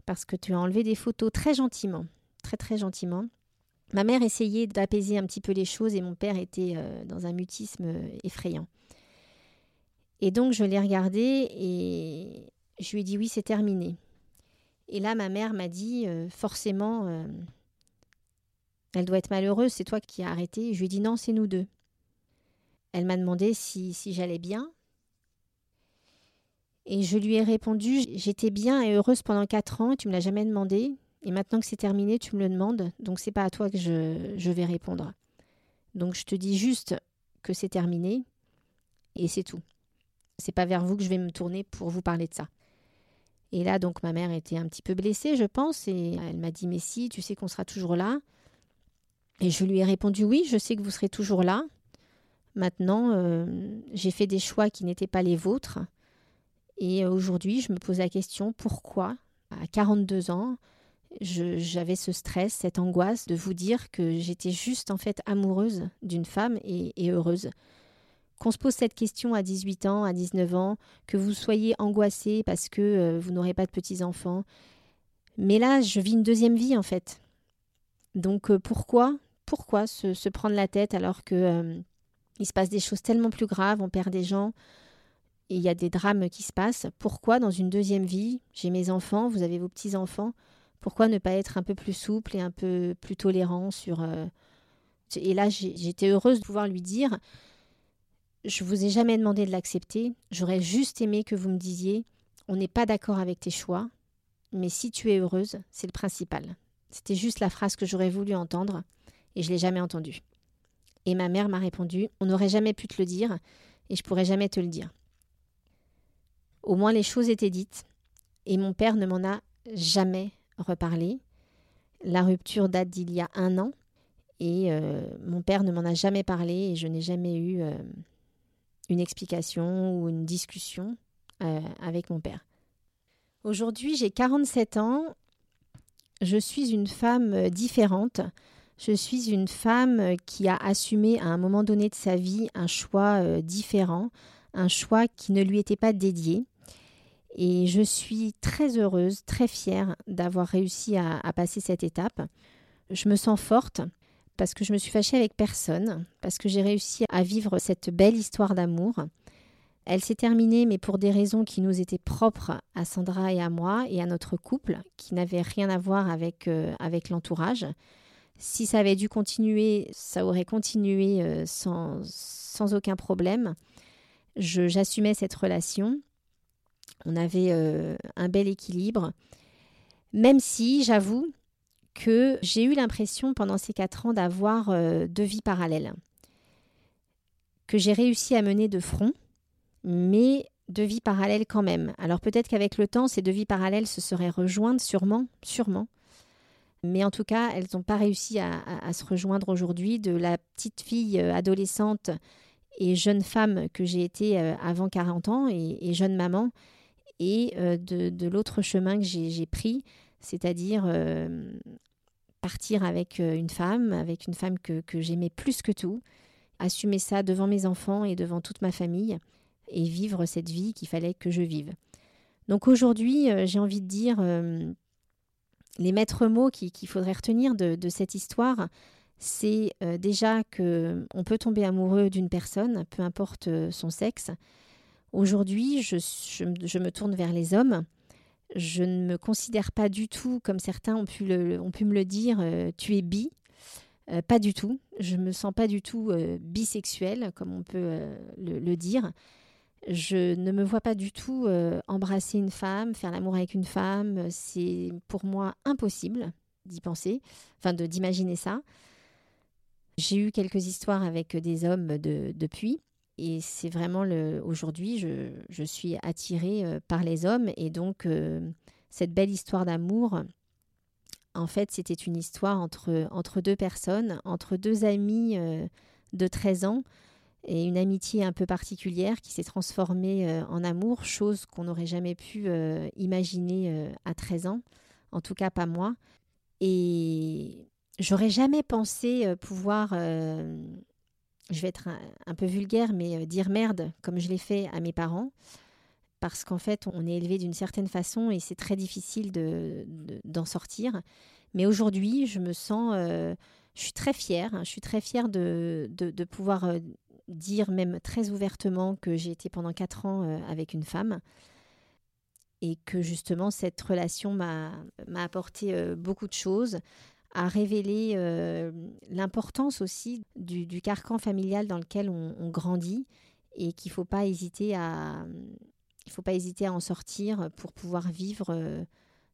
parce 0.06 0.24
que 0.24 0.36
tu 0.36 0.52
as 0.52 0.58
enlevé 0.58 0.82
des 0.82 0.94
photos 0.94 1.30
très 1.32 1.54
gentiment, 1.54 2.06
très 2.42 2.56
très 2.56 2.76
gentiment. 2.76 3.26
Ma 3.92 4.04
mère 4.04 4.22
essayait 4.22 4.66
d'apaiser 4.66 5.18
un 5.18 5.26
petit 5.26 5.40
peu 5.40 5.52
les 5.52 5.64
choses 5.64 5.94
et 5.94 6.00
mon 6.00 6.14
père 6.14 6.36
était 6.36 6.74
euh, 6.76 7.04
dans 7.04 7.26
un 7.26 7.32
mutisme 7.32 7.84
euh, 7.84 8.08
effrayant. 8.22 8.66
Et 10.20 10.30
donc 10.30 10.52
je 10.52 10.64
l'ai 10.64 10.78
regardé 10.78 11.48
et 11.50 12.52
je 12.80 12.92
lui 12.92 13.00
ai 13.00 13.04
dit 13.04 13.18
oui, 13.18 13.28
c'est 13.28 13.42
terminé. 13.42 13.96
Et 14.88 15.00
là, 15.00 15.14
ma 15.14 15.28
mère 15.28 15.54
m'a 15.54 15.68
dit 15.68 16.06
euh, 16.06 16.28
forcément, 16.28 17.26
elle 18.94 19.04
doit 19.04 19.18
être 19.18 19.30
malheureuse, 19.30 19.72
c'est 19.72 19.84
toi 19.84 20.00
qui 20.00 20.22
as 20.22 20.30
arrêté. 20.30 20.74
Je 20.74 20.78
lui 20.78 20.86
ai 20.86 20.88
dit 20.88 21.00
non, 21.00 21.16
c'est 21.16 21.32
nous 21.32 21.46
deux. 21.46 21.66
Elle 22.92 23.06
m'a 23.06 23.16
demandé 23.16 23.54
si, 23.54 23.92
si 23.92 24.12
j'allais 24.12 24.38
bien. 24.38 24.70
Et 26.86 27.02
je 27.02 27.18
lui 27.18 27.34
ai 27.34 27.42
répondu 27.42 28.00
J'étais 28.14 28.50
bien 28.50 28.82
et 28.82 28.94
heureuse 28.94 29.22
pendant 29.22 29.46
quatre 29.46 29.80
ans 29.80 29.92
et 29.92 29.96
tu 29.96 30.08
me 30.08 30.12
l'as 30.12 30.20
jamais 30.20 30.44
demandé. 30.44 30.96
Et 31.22 31.30
maintenant 31.30 31.60
que 31.60 31.66
c'est 31.66 31.76
terminé, 31.76 32.18
tu 32.18 32.36
me 32.36 32.42
le 32.42 32.50
demandes. 32.50 32.90
Donc 32.98 33.18
c'est 33.18 33.32
pas 33.32 33.44
à 33.44 33.50
toi 33.50 33.70
que 33.70 33.78
je, 33.78 34.34
je 34.36 34.50
vais 34.50 34.66
répondre. 34.66 35.12
Donc 35.94 36.14
je 36.14 36.24
te 36.24 36.34
dis 36.34 36.58
juste 36.58 36.96
que 37.42 37.52
c'est 37.52 37.68
terminé 37.68 38.24
et 39.16 39.28
c'est 39.28 39.44
tout. 39.44 39.60
C'est 40.38 40.52
pas 40.52 40.66
vers 40.66 40.84
vous 40.84 40.96
que 40.96 41.02
je 41.02 41.08
vais 41.08 41.18
me 41.18 41.30
tourner 41.30 41.62
pour 41.64 41.88
vous 41.90 42.02
parler 42.02 42.26
de 42.26 42.34
ça. 42.34 42.48
Et 43.52 43.62
là, 43.62 43.78
donc, 43.78 44.02
ma 44.02 44.12
mère 44.12 44.32
était 44.32 44.58
un 44.58 44.66
petit 44.66 44.82
peu 44.82 44.94
blessée, 44.94 45.36
je 45.36 45.44
pense, 45.44 45.86
et 45.86 46.18
elle 46.28 46.38
m'a 46.38 46.50
dit 46.50 46.66
Mais 46.66 46.80
si, 46.80 47.08
tu 47.08 47.22
sais 47.22 47.36
qu'on 47.36 47.46
sera 47.46 47.64
toujours 47.64 47.94
là. 47.94 48.18
Et 49.40 49.50
je 49.50 49.64
lui 49.64 49.78
ai 49.78 49.84
répondu 49.84 50.24
Oui, 50.24 50.44
je 50.48 50.58
sais 50.58 50.74
que 50.74 50.82
vous 50.82 50.90
serez 50.90 51.08
toujours 51.08 51.44
là. 51.44 51.64
Maintenant, 52.56 53.12
euh, 53.12 53.46
j'ai 53.92 54.10
fait 54.10 54.26
des 54.26 54.40
choix 54.40 54.70
qui 54.70 54.84
n'étaient 54.84 55.06
pas 55.06 55.22
les 55.22 55.36
vôtres. 55.36 55.78
Et 56.78 57.06
aujourd'hui, 57.06 57.60
je 57.60 57.72
me 57.72 57.78
pose 57.78 57.98
la 57.98 58.08
question 58.08 58.52
pourquoi, 58.52 59.16
à 59.50 59.66
42 59.66 60.30
ans, 60.30 60.56
j'avais 61.20 61.96
ce 61.96 62.12
stress, 62.12 62.52
cette 62.52 62.78
angoisse 62.78 63.26
de 63.26 63.34
vous 63.34 63.54
dire 63.54 63.90
que 63.90 64.18
j'étais 64.18 64.50
juste 64.50 64.90
en 64.90 64.96
fait 64.96 65.20
amoureuse 65.26 65.88
d'une 66.02 66.24
femme 66.24 66.58
et, 66.64 67.10
heureuse. 67.10 67.50
Qu'on 68.38 68.50
se 68.50 68.58
pose 68.58 68.74
cette 68.74 68.94
question 68.94 69.32
à 69.32 69.42
18 69.42 69.86
ans, 69.86 70.04
à 70.04 70.12
19 70.12 70.54
ans, 70.54 70.76
que 71.06 71.16
vous 71.16 71.32
soyez 71.32 71.74
angoissé 71.78 72.42
parce 72.42 72.68
que 72.68 72.82
euh, 72.82 73.20
vous 73.20 73.30
n'aurez 73.30 73.54
pas 73.54 73.64
de 73.64 73.70
petits-enfants. 73.70 74.42
Mais 75.38 75.60
là, 75.60 75.80
je 75.80 76.00
vis 76.00 76.12
une 76.12 76.24
deuxième 76.24 76.56
vie 76.56 76.76
en 76.76 76.82
fait. 76.82 77.20
Donc 78.16 78.50
euh, 78.50 78.58
pourquoi 78.58 79.16
pourquoi 79.46 79.86
se, 79.86 80.28
prendre 80.28 80.56
la 80.56 80.68
tête 80.68 80.94
alors 80.94 81.24
que 81.24 81.34
euh, 81.34 81.80
il 82.38 82.46
se 82.46 82.52
passe 82.52 82.68
des 82.68 82.80
choses 82.80 83.02
tellement 83.02 83.30
plus 83.30 83.46
graves, 83.46 83.82
on 83.82 83.88
perd 83.88 84.10
des 84.10 84.24
gens, 84.24 84.52
il 85.50 85.60
y 85.60 85.68
a 85.68 85.74
des 85.74 85.90
drames 85.90 86.28
qui 86.28 86.42
se 86.42 86.52
passent. 86.52 86.86
Pourquoi 86.98 87.38
dans 87.38 87.50
une 87.50 87.70
deuxième 87.70 88.04
vie, 88.04 88.40
j'ai 88.52 88.70
mes 88.70 88.90
enfants, 88.90 89.28
vous 89.28 89.42
avez 89.42 89.58
vos 89.58 89.68
petits-enfants, 89.68 90.32
pourquoi 90.80 91.08
ne 91.08 91.18
pas 91.18 91.32
être 91.32 91.58
un 91.58 91.62
peu 91.62 91.74
plus 91.74 91.92
souple 91.92 92.36
et 92.36 92.40
un 92.40 92.50
peu 92.50 92.94
plus 93.00 93.16
tolérant 93.16 93.70
sur... 93.70 94.02
Euh, 94.02 94.26
et 95.16 95.34
là, 95.34 95.48
j'étais 95.48 96.08
heureuse 96.08 96.40
de 96.40 96.44
pouvoir 96.44 96.66
lui 96.66 96.80
dire, 96.80 97.18
je 98.44 98.64
vous 98.64 98.84
ai 98.84 98.90
jamais 98.90 99.16
demandé 99.16 99.46
de 99.46 99.50
l'accepter, 99.50 100.14
j'aurais 100.30 100.60
juste 100.60 101.00
aimé 101.00 101.24
que 101.24 101.36
vous 101.36 101.50
me 101.50 101.58
disiez, 101.58 102.04
on 102.48 102.56
n'est 102.56 102.68
pas 102.68 102.86
d'accord 102.86 103.18
avec 103.18 103.38
tes 103.38 103.50
choix, 103.50 103.88
mais 104.52 104.68
si 104.68 104.90
tu 104.90 105.12
es 105.12 105.18
heureuse, 105.18 105.58
c'est 105.70 105.86
le 105.86 105.92
principal. 105.92 106.56
C'était 106.90 107.14
juste 107.14 107.40
la 107.40 107.50
phrase 107.50 107.76
que 107.76 107.86
j'aurais 107.86 108.10
voulu 108.10 108.34
entendre, 108.34 108.82
et 109.36 109.42
je 109.42 109.50
l'ai 109.50 109.58
jamais 109.58 109.80
entendue. 109.80 110.22
Et 111.06 111.14
ma 111.14 111.28
mère 111.28 111.48
m'a 111.48 111.58
répondu, 111.58 112.08
on 112.20 112.26
n'aurait 112.26 112.48
jamais 112.48 112.72
pu 112.72 112.88
te 112.88 113.00
le 113.00 113.06
dire, 113.06 113.38
et 113.90 113.96
je 113.96 114.02
pourrais 114.02 114.24
jamais 114.24 114.48
te 114.48 114.60
le 114.60 114.66
dire. 114.66 114.90
Au 116.64 116.76
moins 116.76 116.92
les 116.92 117.02
choses 117.02 117.28
étaient 117.28 117.50
dites. 117.50 117.84
Et 118.46 118.56
mon 118.56 118.72
père 118.72 118.96
ne 118.96 119.06
m'en 119.06 119.26
a 119.26 119.40
jamais 119.74 120.32
reparlé. 120.58 121.20
La 122.02 122.22
rupture 122.22 122.68
date 122.68 122.88
d'il 122.88 123.12
y 123.12 123.20
a 123.20 123.28
un 123.34 123.58
an. 123.58 123.72
Et 124.40 124.72
euh, 124.72 125.06
mon 125.24 125.42
père 125.42 125.62
ne 125.62 125.72
m'en 125.72 125.84
a 125.84 125.94
jamais 125.94 126.22
parlé 126.22 126.54
et 126.54 126.76
je 126.76 126.88
n'ai 126.88 127.00
jamais 127.00 127.36
eu 127.36 127.62
euh, 127.62 127.72
une 128.88 129.00
explication 129.00 129.98
ou 129.98 130.08
une 130.08 130.24
discussion 130.24 130.96
euh, 131.42 131.60
avec 131.80 132.10
mon 132.10 132.20
père. 132.20 132.44
Aujourd'hui, 133.44 133.96
j'ai 133.96 134.10
47 134.10 134.78
ans. 134.78 135.04
Je 136.22 136.36
suis 136.36 136.70
une 136.70 136.86
femme 136.86 137.50
différente. 137.50 138.20
Je 138.78 138.92
suis 138.92 139.30
une 139.30 139.48
femme 139.48 140.16
qui 140.26 140.48
a 140.48 140.56
assumé 140.56 141.20
à 141.20 141.26
un 141.26 141.36
moment 141.36 141.62
donné 141.62 141.88
de 141.88 141.94
sa 141.94 142.16
vie 142.16 142.48
un 142.54 142.66
choix 142.66 143.40
différent, 143.42 144.10
un 144.54 144.68
choix 144.68 145.06
qui 145.06 145.32
ne 145.32 145.42
lui 145.42 145.58
était 145.58 145.76
pas 145.76 145.92
dédié. 145.92 146.46
Et 147.34 147.66
je 147.66 147.82
suis 147.82 148.32
très 148.40 148.78
heureuse, 148.78 149.24
très 149.24 149.48
fière 149.48 149.96
d'avoir 150.06 150.46
réussi 150.46 150.96
à, 150.96 151.20
passer 151.34 151.60
cette 151.60 151.82
étape. 151.82 152.22
Je 152.90 153.08
me 153.08 153.16
sens 153.16 153.40
forte 153.40 153.80
parce 154.36 154.54
que 154.54 154.64
je 154.64 154.72
me 154.72 154.78
suis 154.78 154.90
fâchée 154.90 155.16
avec 155.16 155.36
personne, 155.36 156.06
parce 156.20 156.38
que 156.38 156.48
j'ai 156.48 156.62
réussi 156.62 157.04
à 157.08 157.22
vivre 157.22 157.58
cette 157.58 157.90
belle 157.90 158.16
histoire 158.16 158.54
d'amour. 158.54 158.94
Elle 159.84 160.02
s'est 160.02 160.14
terminée, 160.14 160.64
mais 160.64 160.78
pour 160.78 160.98
des 160.98 161.10
raisons 161.10 161.44
qui 161.44 161.60
nous 161.60 161.80
étaient 161.80 161.98
propres 161.98 162.60
à 162.74 162.84
Sandra 162.84 163.32
et 163.32 163.40
à 163.40 163.50
moi 163.50 163.84
et 163.88 164.00
à 164.00 164.06
notre 164.06 164.36
couple, 164.36 164.80
qui 164.96 165.14
n'avaient 165.14 165.42
rien 165.42 165.68
à 165.70 165.78
voir 165.78 166.10
avec, 166.10 166.48
euh, 166.48 166.74
avec 166.78 167.10
l'entourage. 167.10 167.66
Si 168.38 168.66
ça 168.66 168.78
avait 168.78 168.96
dû 168.96 169.08
continuer, 169.08 169.88
ça 169.92 170.24
aurait 170.24 170.44
continué 170.44 171.22
euh, 171.22 171.46
sans, 171.46 172.00
sans, 172.02 172.74
aucun 172.74 172.96
problème. 172.96 173.54
J'assumais 174.36 175.14
cette 175.14 175.34
relation. 175.34 176.00
On 177.04 177.16
avait 177.16 177.52
euh, 177.52 177.96
un 178.16 178.28
bel 178.28 178.48
équilibre. 178.48 179.12
Même 180.12 180.40
si, 180.40 180.84
j'avoue, 180.84 181.32
que 181.94 182.38
j'ai 182.42 182.64
eu 182.64 182.74
l'impression 182.74 183.34
pendant 183.34 183.58
ces 183.58 183.72
quatre 183.72 184.06
ans 184.06 184.12
d'avoir 184.12 184.68
deux 185.08 185.22
vies 185.22 185.42
parallèles. 185.42 185.92
Que 187.66 187.78
j'ai 187.78 187.92
réussi 187.92 188.34
à 188.34 188.42
mener 188.42 188.68
de 188.68 188.80
front 188.80 189.12
mais 189.84 190.46
deux 190.68 190.84
vies 190.84 191.00
parallèles 191.00 191.46
quand 191.46 191.62
même. 191.62 191.92
Alors 191.98 192.20
peut-être 192.20 192.48
qu'avec 192.48 192.78
le 192.78 192.88
temps, 192.88 193.06
ces 193.06 193.22
deux 193.22 193.30
vies 193.30 193.44
parallèles 193.44 193.86
se 193.86 194.00
seraient 194.00 194.30
rejointes, 194.30 194.80
sûrement, 194.80 195.26
sûrement. 195.44 195.86
Mais 196.82 197.04
en 197.04 197.10
tout 197.10 197.24
cas, 197.24 197.50
elles 197.54 197.66
n'ont 197.72 197.82
pas 197.82 197.96
réussi 197.96 198.38
à, 198.38 198.92
se 198.92 199.04
rejoindre 199.04 199.48
aujourd'hui. 199.48 199.98
De 199.98 200.12
la 200.12 200.36
petite 200.38 200.82
fille 200.82 201.20
euh, 201.20 201.34
adolescente 201.34 202.10
et 202.78 202.96
jeune 202.96 203.22
femme 203.22 203.68
que 203.72 203.84
j'ai 203.84 204.02
été 204.02 204.38
euh, 204.38 204.54
avant 204.62 204.88
40 204.88 205.28
ans 205.28 205.48
et, 205.48 205.94
jeune 205.94 206.16
maman, 206.16 206.50
et 207.20 207.54
euh, 207.56 207.76
de, 207.76 208.28
l'autre 208.28 208.62
chemin 208.62 208.98
que 208.98 209.04
j'ai 209.04 209.46
pris, 209.46 209.84
c'est-à-dire 210.20 210.86
partir 212.40 212.84
avec 212.84 213.18
une 213.18 213.50
femme, 213.50 213.92
avec 213.92 214.26
une 214.26 214.34
femme 214.34 214.58
que 214.58 215.00
j'aimais 215.00 215.30
plus 215.30 215.62
que 215.62 215.72
tout, 215.72 216.02
assumer 216.58 216.98
ça 216.98 217.22
devant 217.22 217.46
mes 217.46 217.66
enfants 217.66 218.04
et 218.04 218.16
devant 218.16 218.40
toute 218.40 218.62
ma 218.62 218.72
famille 218.72 219.18
et 219.68 219.84
vivre 219.84 220.26
cette 220.26 220.50
vie 220.50 220.74
qu'il 220.74 220.88
fallait 220.88 221.14
que 221.14 221.30
je 221.30 221.42
vive. 221.42 221.72
Donc 222.48 222.68
aujourd'hui, 222.68 223.30
euh, 223.30 223.46
j'ai 223.46 223.58
envie 223.58 223.80
de 223.80 223.86
dire, 223.86 224.16
euh, 224.20 224.72
les 225.78 225.92
maîtres 225.92 226.26
mots 226.26 226.50
qu'il 226.50 226.88
faudrait 226.88 227.12
retenir 227.12 227.54
de, 227.54 227.88
cette 227.88 228.14
histoire, 228.14 228.68
c'est 229.18 229.70
euh, 229.82 229.96
déjà 229.98 230.44
que 230.44 231.06
on 231.14 231.24
peut 231.24 231.38
tomber 231.38 231.64
amoureux 231.64 232.10
d'une 232.10 232.28
personne, 232.28 232.84
peu 232.90 233.02
importe 233.02 233.48
son 233.70 233.90
sexe. 233.90 234.30
Aujourd'hui, 235.14 235.80
je, 235.82 236.78
me 236.78 236.90
tourne 236.90 237.14
vers 237.14 237.32
les 237.32 237.54
hommes. 237.54 237.84
Je 238.56 238.82
ne 238.82 239.06
me 239.06 239.16
considère 239.16 239.70
pas 239.70 239.88
du 239.88 240.08
tout, 240.08 240.40
comme 240.40 240.58
certains 240.58 240.96
ont 240.96 241.04
pu, 241.04 241.24
me 241.24 241.94
le 241.94 242.04
dire, 242.04 242.44
tu 242.76 242.96
es 242.96 243.02
bi. 243.02 243.30
pas 244.26 244.40
du 244.40 244.54
tout. 244.54 244.80
Je 244.98 245.16
me 245.16 245.30
sens 245.30 245.52
pas 245.54 245.68
du 245.68 245.82
tout 245.82 246.10
bisexuelle, 246.40 247.30
comme 247.34 247.52
on 247.52 247.62
peut 247.62 248.00
le, 248.36 248.58
le, 248.58 248.76
dire. 248.76 249.12
Je 249.88 250.34
ne 250.34 250.50
me 250.50 250.64
vois 250.64 250.80
pas 250.80 250.94
du 250.94 251.12
tout 251.12 251.46
euh, 251.46 251.80
embrasser 251.88 252.38
une 252.38 252.50
femme, 252.50 252.94
faire 252.94 253.10
l'amour 253.10 253.36
avec 253.36 253.54
une 253.54 253.64
femme. 253.64 254.26
C'est 254.30 254.90
pour 255.08 255.24
moi 255.24 255.54
impossible 255.64 256.32
d'y 256.64 256.80
penser, 256.80 257.20
enfin 257.58 257.74
de 257.74 257.86
d'imaginer 257.86 258.36
ça. 258.36 258.62
J'ai 259.98 260.16
eu 260.16 260.32
quelques 260.32 260.66
histoires 260.66 261.02
avec 261.02 261.36
des 261.36 261.64
hommes 261.64 261.98
depuis, 261.98 262.80
et 263.18 263.40
c'est 263.40 263.68
vraiment. 263.68 264.04
Aujourd'hui, 264.44 264.98
je, 264.98 265.64
suis 265.64 265.96
attirée 266.02 266.64
euh, 266.64 266.80
par 266.88 267.02
les 267.02 267.26
hommes, 267.26 267.50
et 267.56 267.70
donc 267.70 268.06
euh, 268.06 268.40
cette 268.90 269.12
belle 269.12 269.30
histoire 269.30 269.64
d'amour. 269.64 270.22
En 271.34 271.48
fait, 271.48 271.72
c'était 271.72 271.94
une 271.94 272.16
histoire 272.16 272.60
entre, 272.60 273.08
entre 273.10 273.40
deux 273.40 273.56
personnes, 273.56 274.20
entre 274.24 274.56
deux 274.56 274.84
amis 274.84 275.36
de 276.12 276.28
13 276.28 276.64
ans 276.64 276.84
et 277.46 277.64
une 277.64 277.76
amitié 277.76 278.24
un 278.24 278.32
peu 278.32 278.46
particulière 278.46 279.20
qui 279.20 279.30
s'est 279.32 279.44
transformée 279.44 280.28
euh, 280.28 280.44
en 280.46 280.64
amour, 280.64 281.04
chose 281.04 281.46
qu'on 281.46 281.64
n'aurait 281.64 281.86
jamais 281.86 282.14
pu 282.14 282.44
euh, 282.46 282.88
imaginer 282.96 283.70
euh, 283.70 283.92
à 284.04 284.14
13 284.14 284.46
ans, 284.46 284.60
en 285.12 285.20
tout 285.20 285.34
cas 285.34 285.50
pas 285.50 285.66
moi. 285.66 285.94
Et 286.60 287.68
j'aurais 287.98 288.30
jamais 288.30 288.62
pensé 288.62 289.34
pouvoir, 289.40 289.92
je 291.50 291.60
vais 291.60 291.68
être 291.68 291.88
un, 292.26 292.34
peu 292.34 292.46
vulgaire, 292.46 292.92
mais 292.92 293.26
dire 293.26 293.48
merde 293.50 293.92
comme 294.02 294.18
je 294.18 294.28
l'ai 294.28 294.38
fait 294.38 294.68
à 294.72 294.80
mes 294.80 294.92
parents, 294.92 295.32
parce 296.20 296.44
qu'en 296.44 296.58
fait 296.58 296.86
on 296.92 297.06
est 297.06 297.16
élevé 297.16 297.38
d'une 297.38 297.52
certaine 297.52 297.88
façon 297.88 298.30
et 298.30 298.40
c'est 298.40 298.54
très 298.54 298.76
difficile 298.76 299.30
d'en 299.32 300.42
de, 300.42 300.48
sortir. 300.48 301.00
Mais 301.52 301.66
aujourd'hui, 301.66 302.26
je 302.26 302.40
me 302.40 302.52
sens, 302.52 302.94
je 302.94 303.36
suis 303.74 303.92
très 303.92 304.12
fière, 304.12 304.50
je 304.64 304.68
suis 304.68 304.80
très 304.80 305.00
fière 305.00 305.28
de, 305.28 305.88
de 305.90 306.24
pouvoir 306.24 306.74
dire 307.28 307.70
même 307.70 308.00
très 308.00 308.30
ouvertement 308.30 308.96
que 308.96 309.16
j'ai 309.16 309.30
été 309.30 309.48
pendant 309.48 309.72
quatre 309.72 310.06
ans 310.06 310.22
euh, 310.22 310.38
avec 310.48 310.74
une 310.74 310.84
femme 310.84 311.20
et 312.60 312.76
que 312.84 313.02
justement 313.02 313.50
cette 313.50 313.80
relation 313.80 314.32
m'a 314.32 314.72
apporté 315.16 315.74
euh, 315.74 315.96
beaucoup 315.96 316.28
de 316.28 316.32
choses, 316.32 316.78
a 317.34 317.48
révélé 317.48 318.12
euh, 318.14 318.72
l'importance 319.10 319.80
aussi 319.80 320.24
du, 320.36 320.80
carcan 320.80 321.18
familial 321.18 321.66
dans 321.66 321.78
lequel 321.78 322.08
on, 322.08 322.50
grandit 322.50 323.06
et 323.56 323.72
qu'il 323.72 323.90
ne 323.90 323.94
faut 323.94 324.04
pas 324.04 324.24
hésiter 324.24 324.74
à 324.74 325.26
il 326.06 326.12
faut 326.12 326.22
pas 326.22 326.34
hésiter 326.34 326.66
à 326.66 326.72
en 326.72 326.80
sortir 326.80 327.50
pour 327.56 327.72
pouvoir 327.72 328.10
vivre 328.10 328.84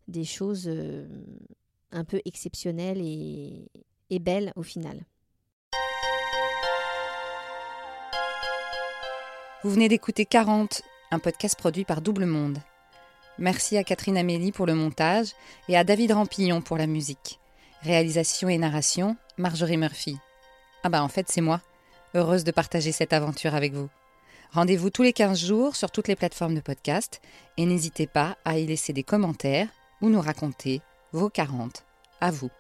des 0.06 0.24
choses 0.24 0.70
un 1.90 2.04
peu 2.04 2.20
exceptionnelles 2.24 3.00
et 3.02 4.18
belles 4.20 4.52
au 4.54 4.62
final. 4.62 5.04
Vous 9.62 9.68
venez 9.68 9.90
d'écouter 9.90 10.24
40, 10.24 10.80
un 11.10 11.18
podcast 11.18 11.54
produit 11.54 11.84
par 11.84 12.00
Double 12.00 12.24
Monde. 12.24 12.62
Merci 13.36 13.76
à 13.76 13.84
Catherine 13.84 14.16
Amélie 14.16 14.52
pour 14.52 14.64
le 14.64 14.74
montage 14.74 15.32
et 15.68 15.76
à 15.76 15.84
David 15.84 16.12
Rampillon 16.12 16.62
pour 16.62 16.78
la 16.78 16.86
musique. 16.86 17.40
Réalisation 17.83 18.51
et 18.51 18.59
narration, 18.59 19.16
Marjorie 19.38 19.79
Murphy. 19.79 20.19
Ah 20.85 20.90
bah 20.90 21.03
en 21.03 21.09
fait 21.09 21.29
c'est 21.31 21.40
moi, 21.40 21.62
heureuse 22.14 22.45
de 22.45 22.51
partager 22.51 22.93
cette 22.93 23.14
aventure 23.14 23.55
avec 23.55 23.73
vous. 23.73 23.88
Rendez-vous 24.53 24.90
tous 24.90 25.03
les 25.03 25.14
15 25.14 25.38
jours 25.43 25.77
sur 25.77 25.90
toutes 25.90 26.09
les 26.09 26.16
plateformes 26.16 26.55
de 26.55 26.61
podcast 26.61 27.23
et 27.57 27.64
n'hésitez 27.64 28.07
pas 28.07 28.37
à 28.45 28.59
y 28.59 28.66
laisser 28.66 28.93
des 28.93 29.03
commentaires 29.03 29.69
ou 30.03 30.11
nous 30.11 30.21
raconter 30.21 30.83
vos 31.12 31.31
40 31.31 31.87
à 32.21 32.31
vous. 32.31 32.51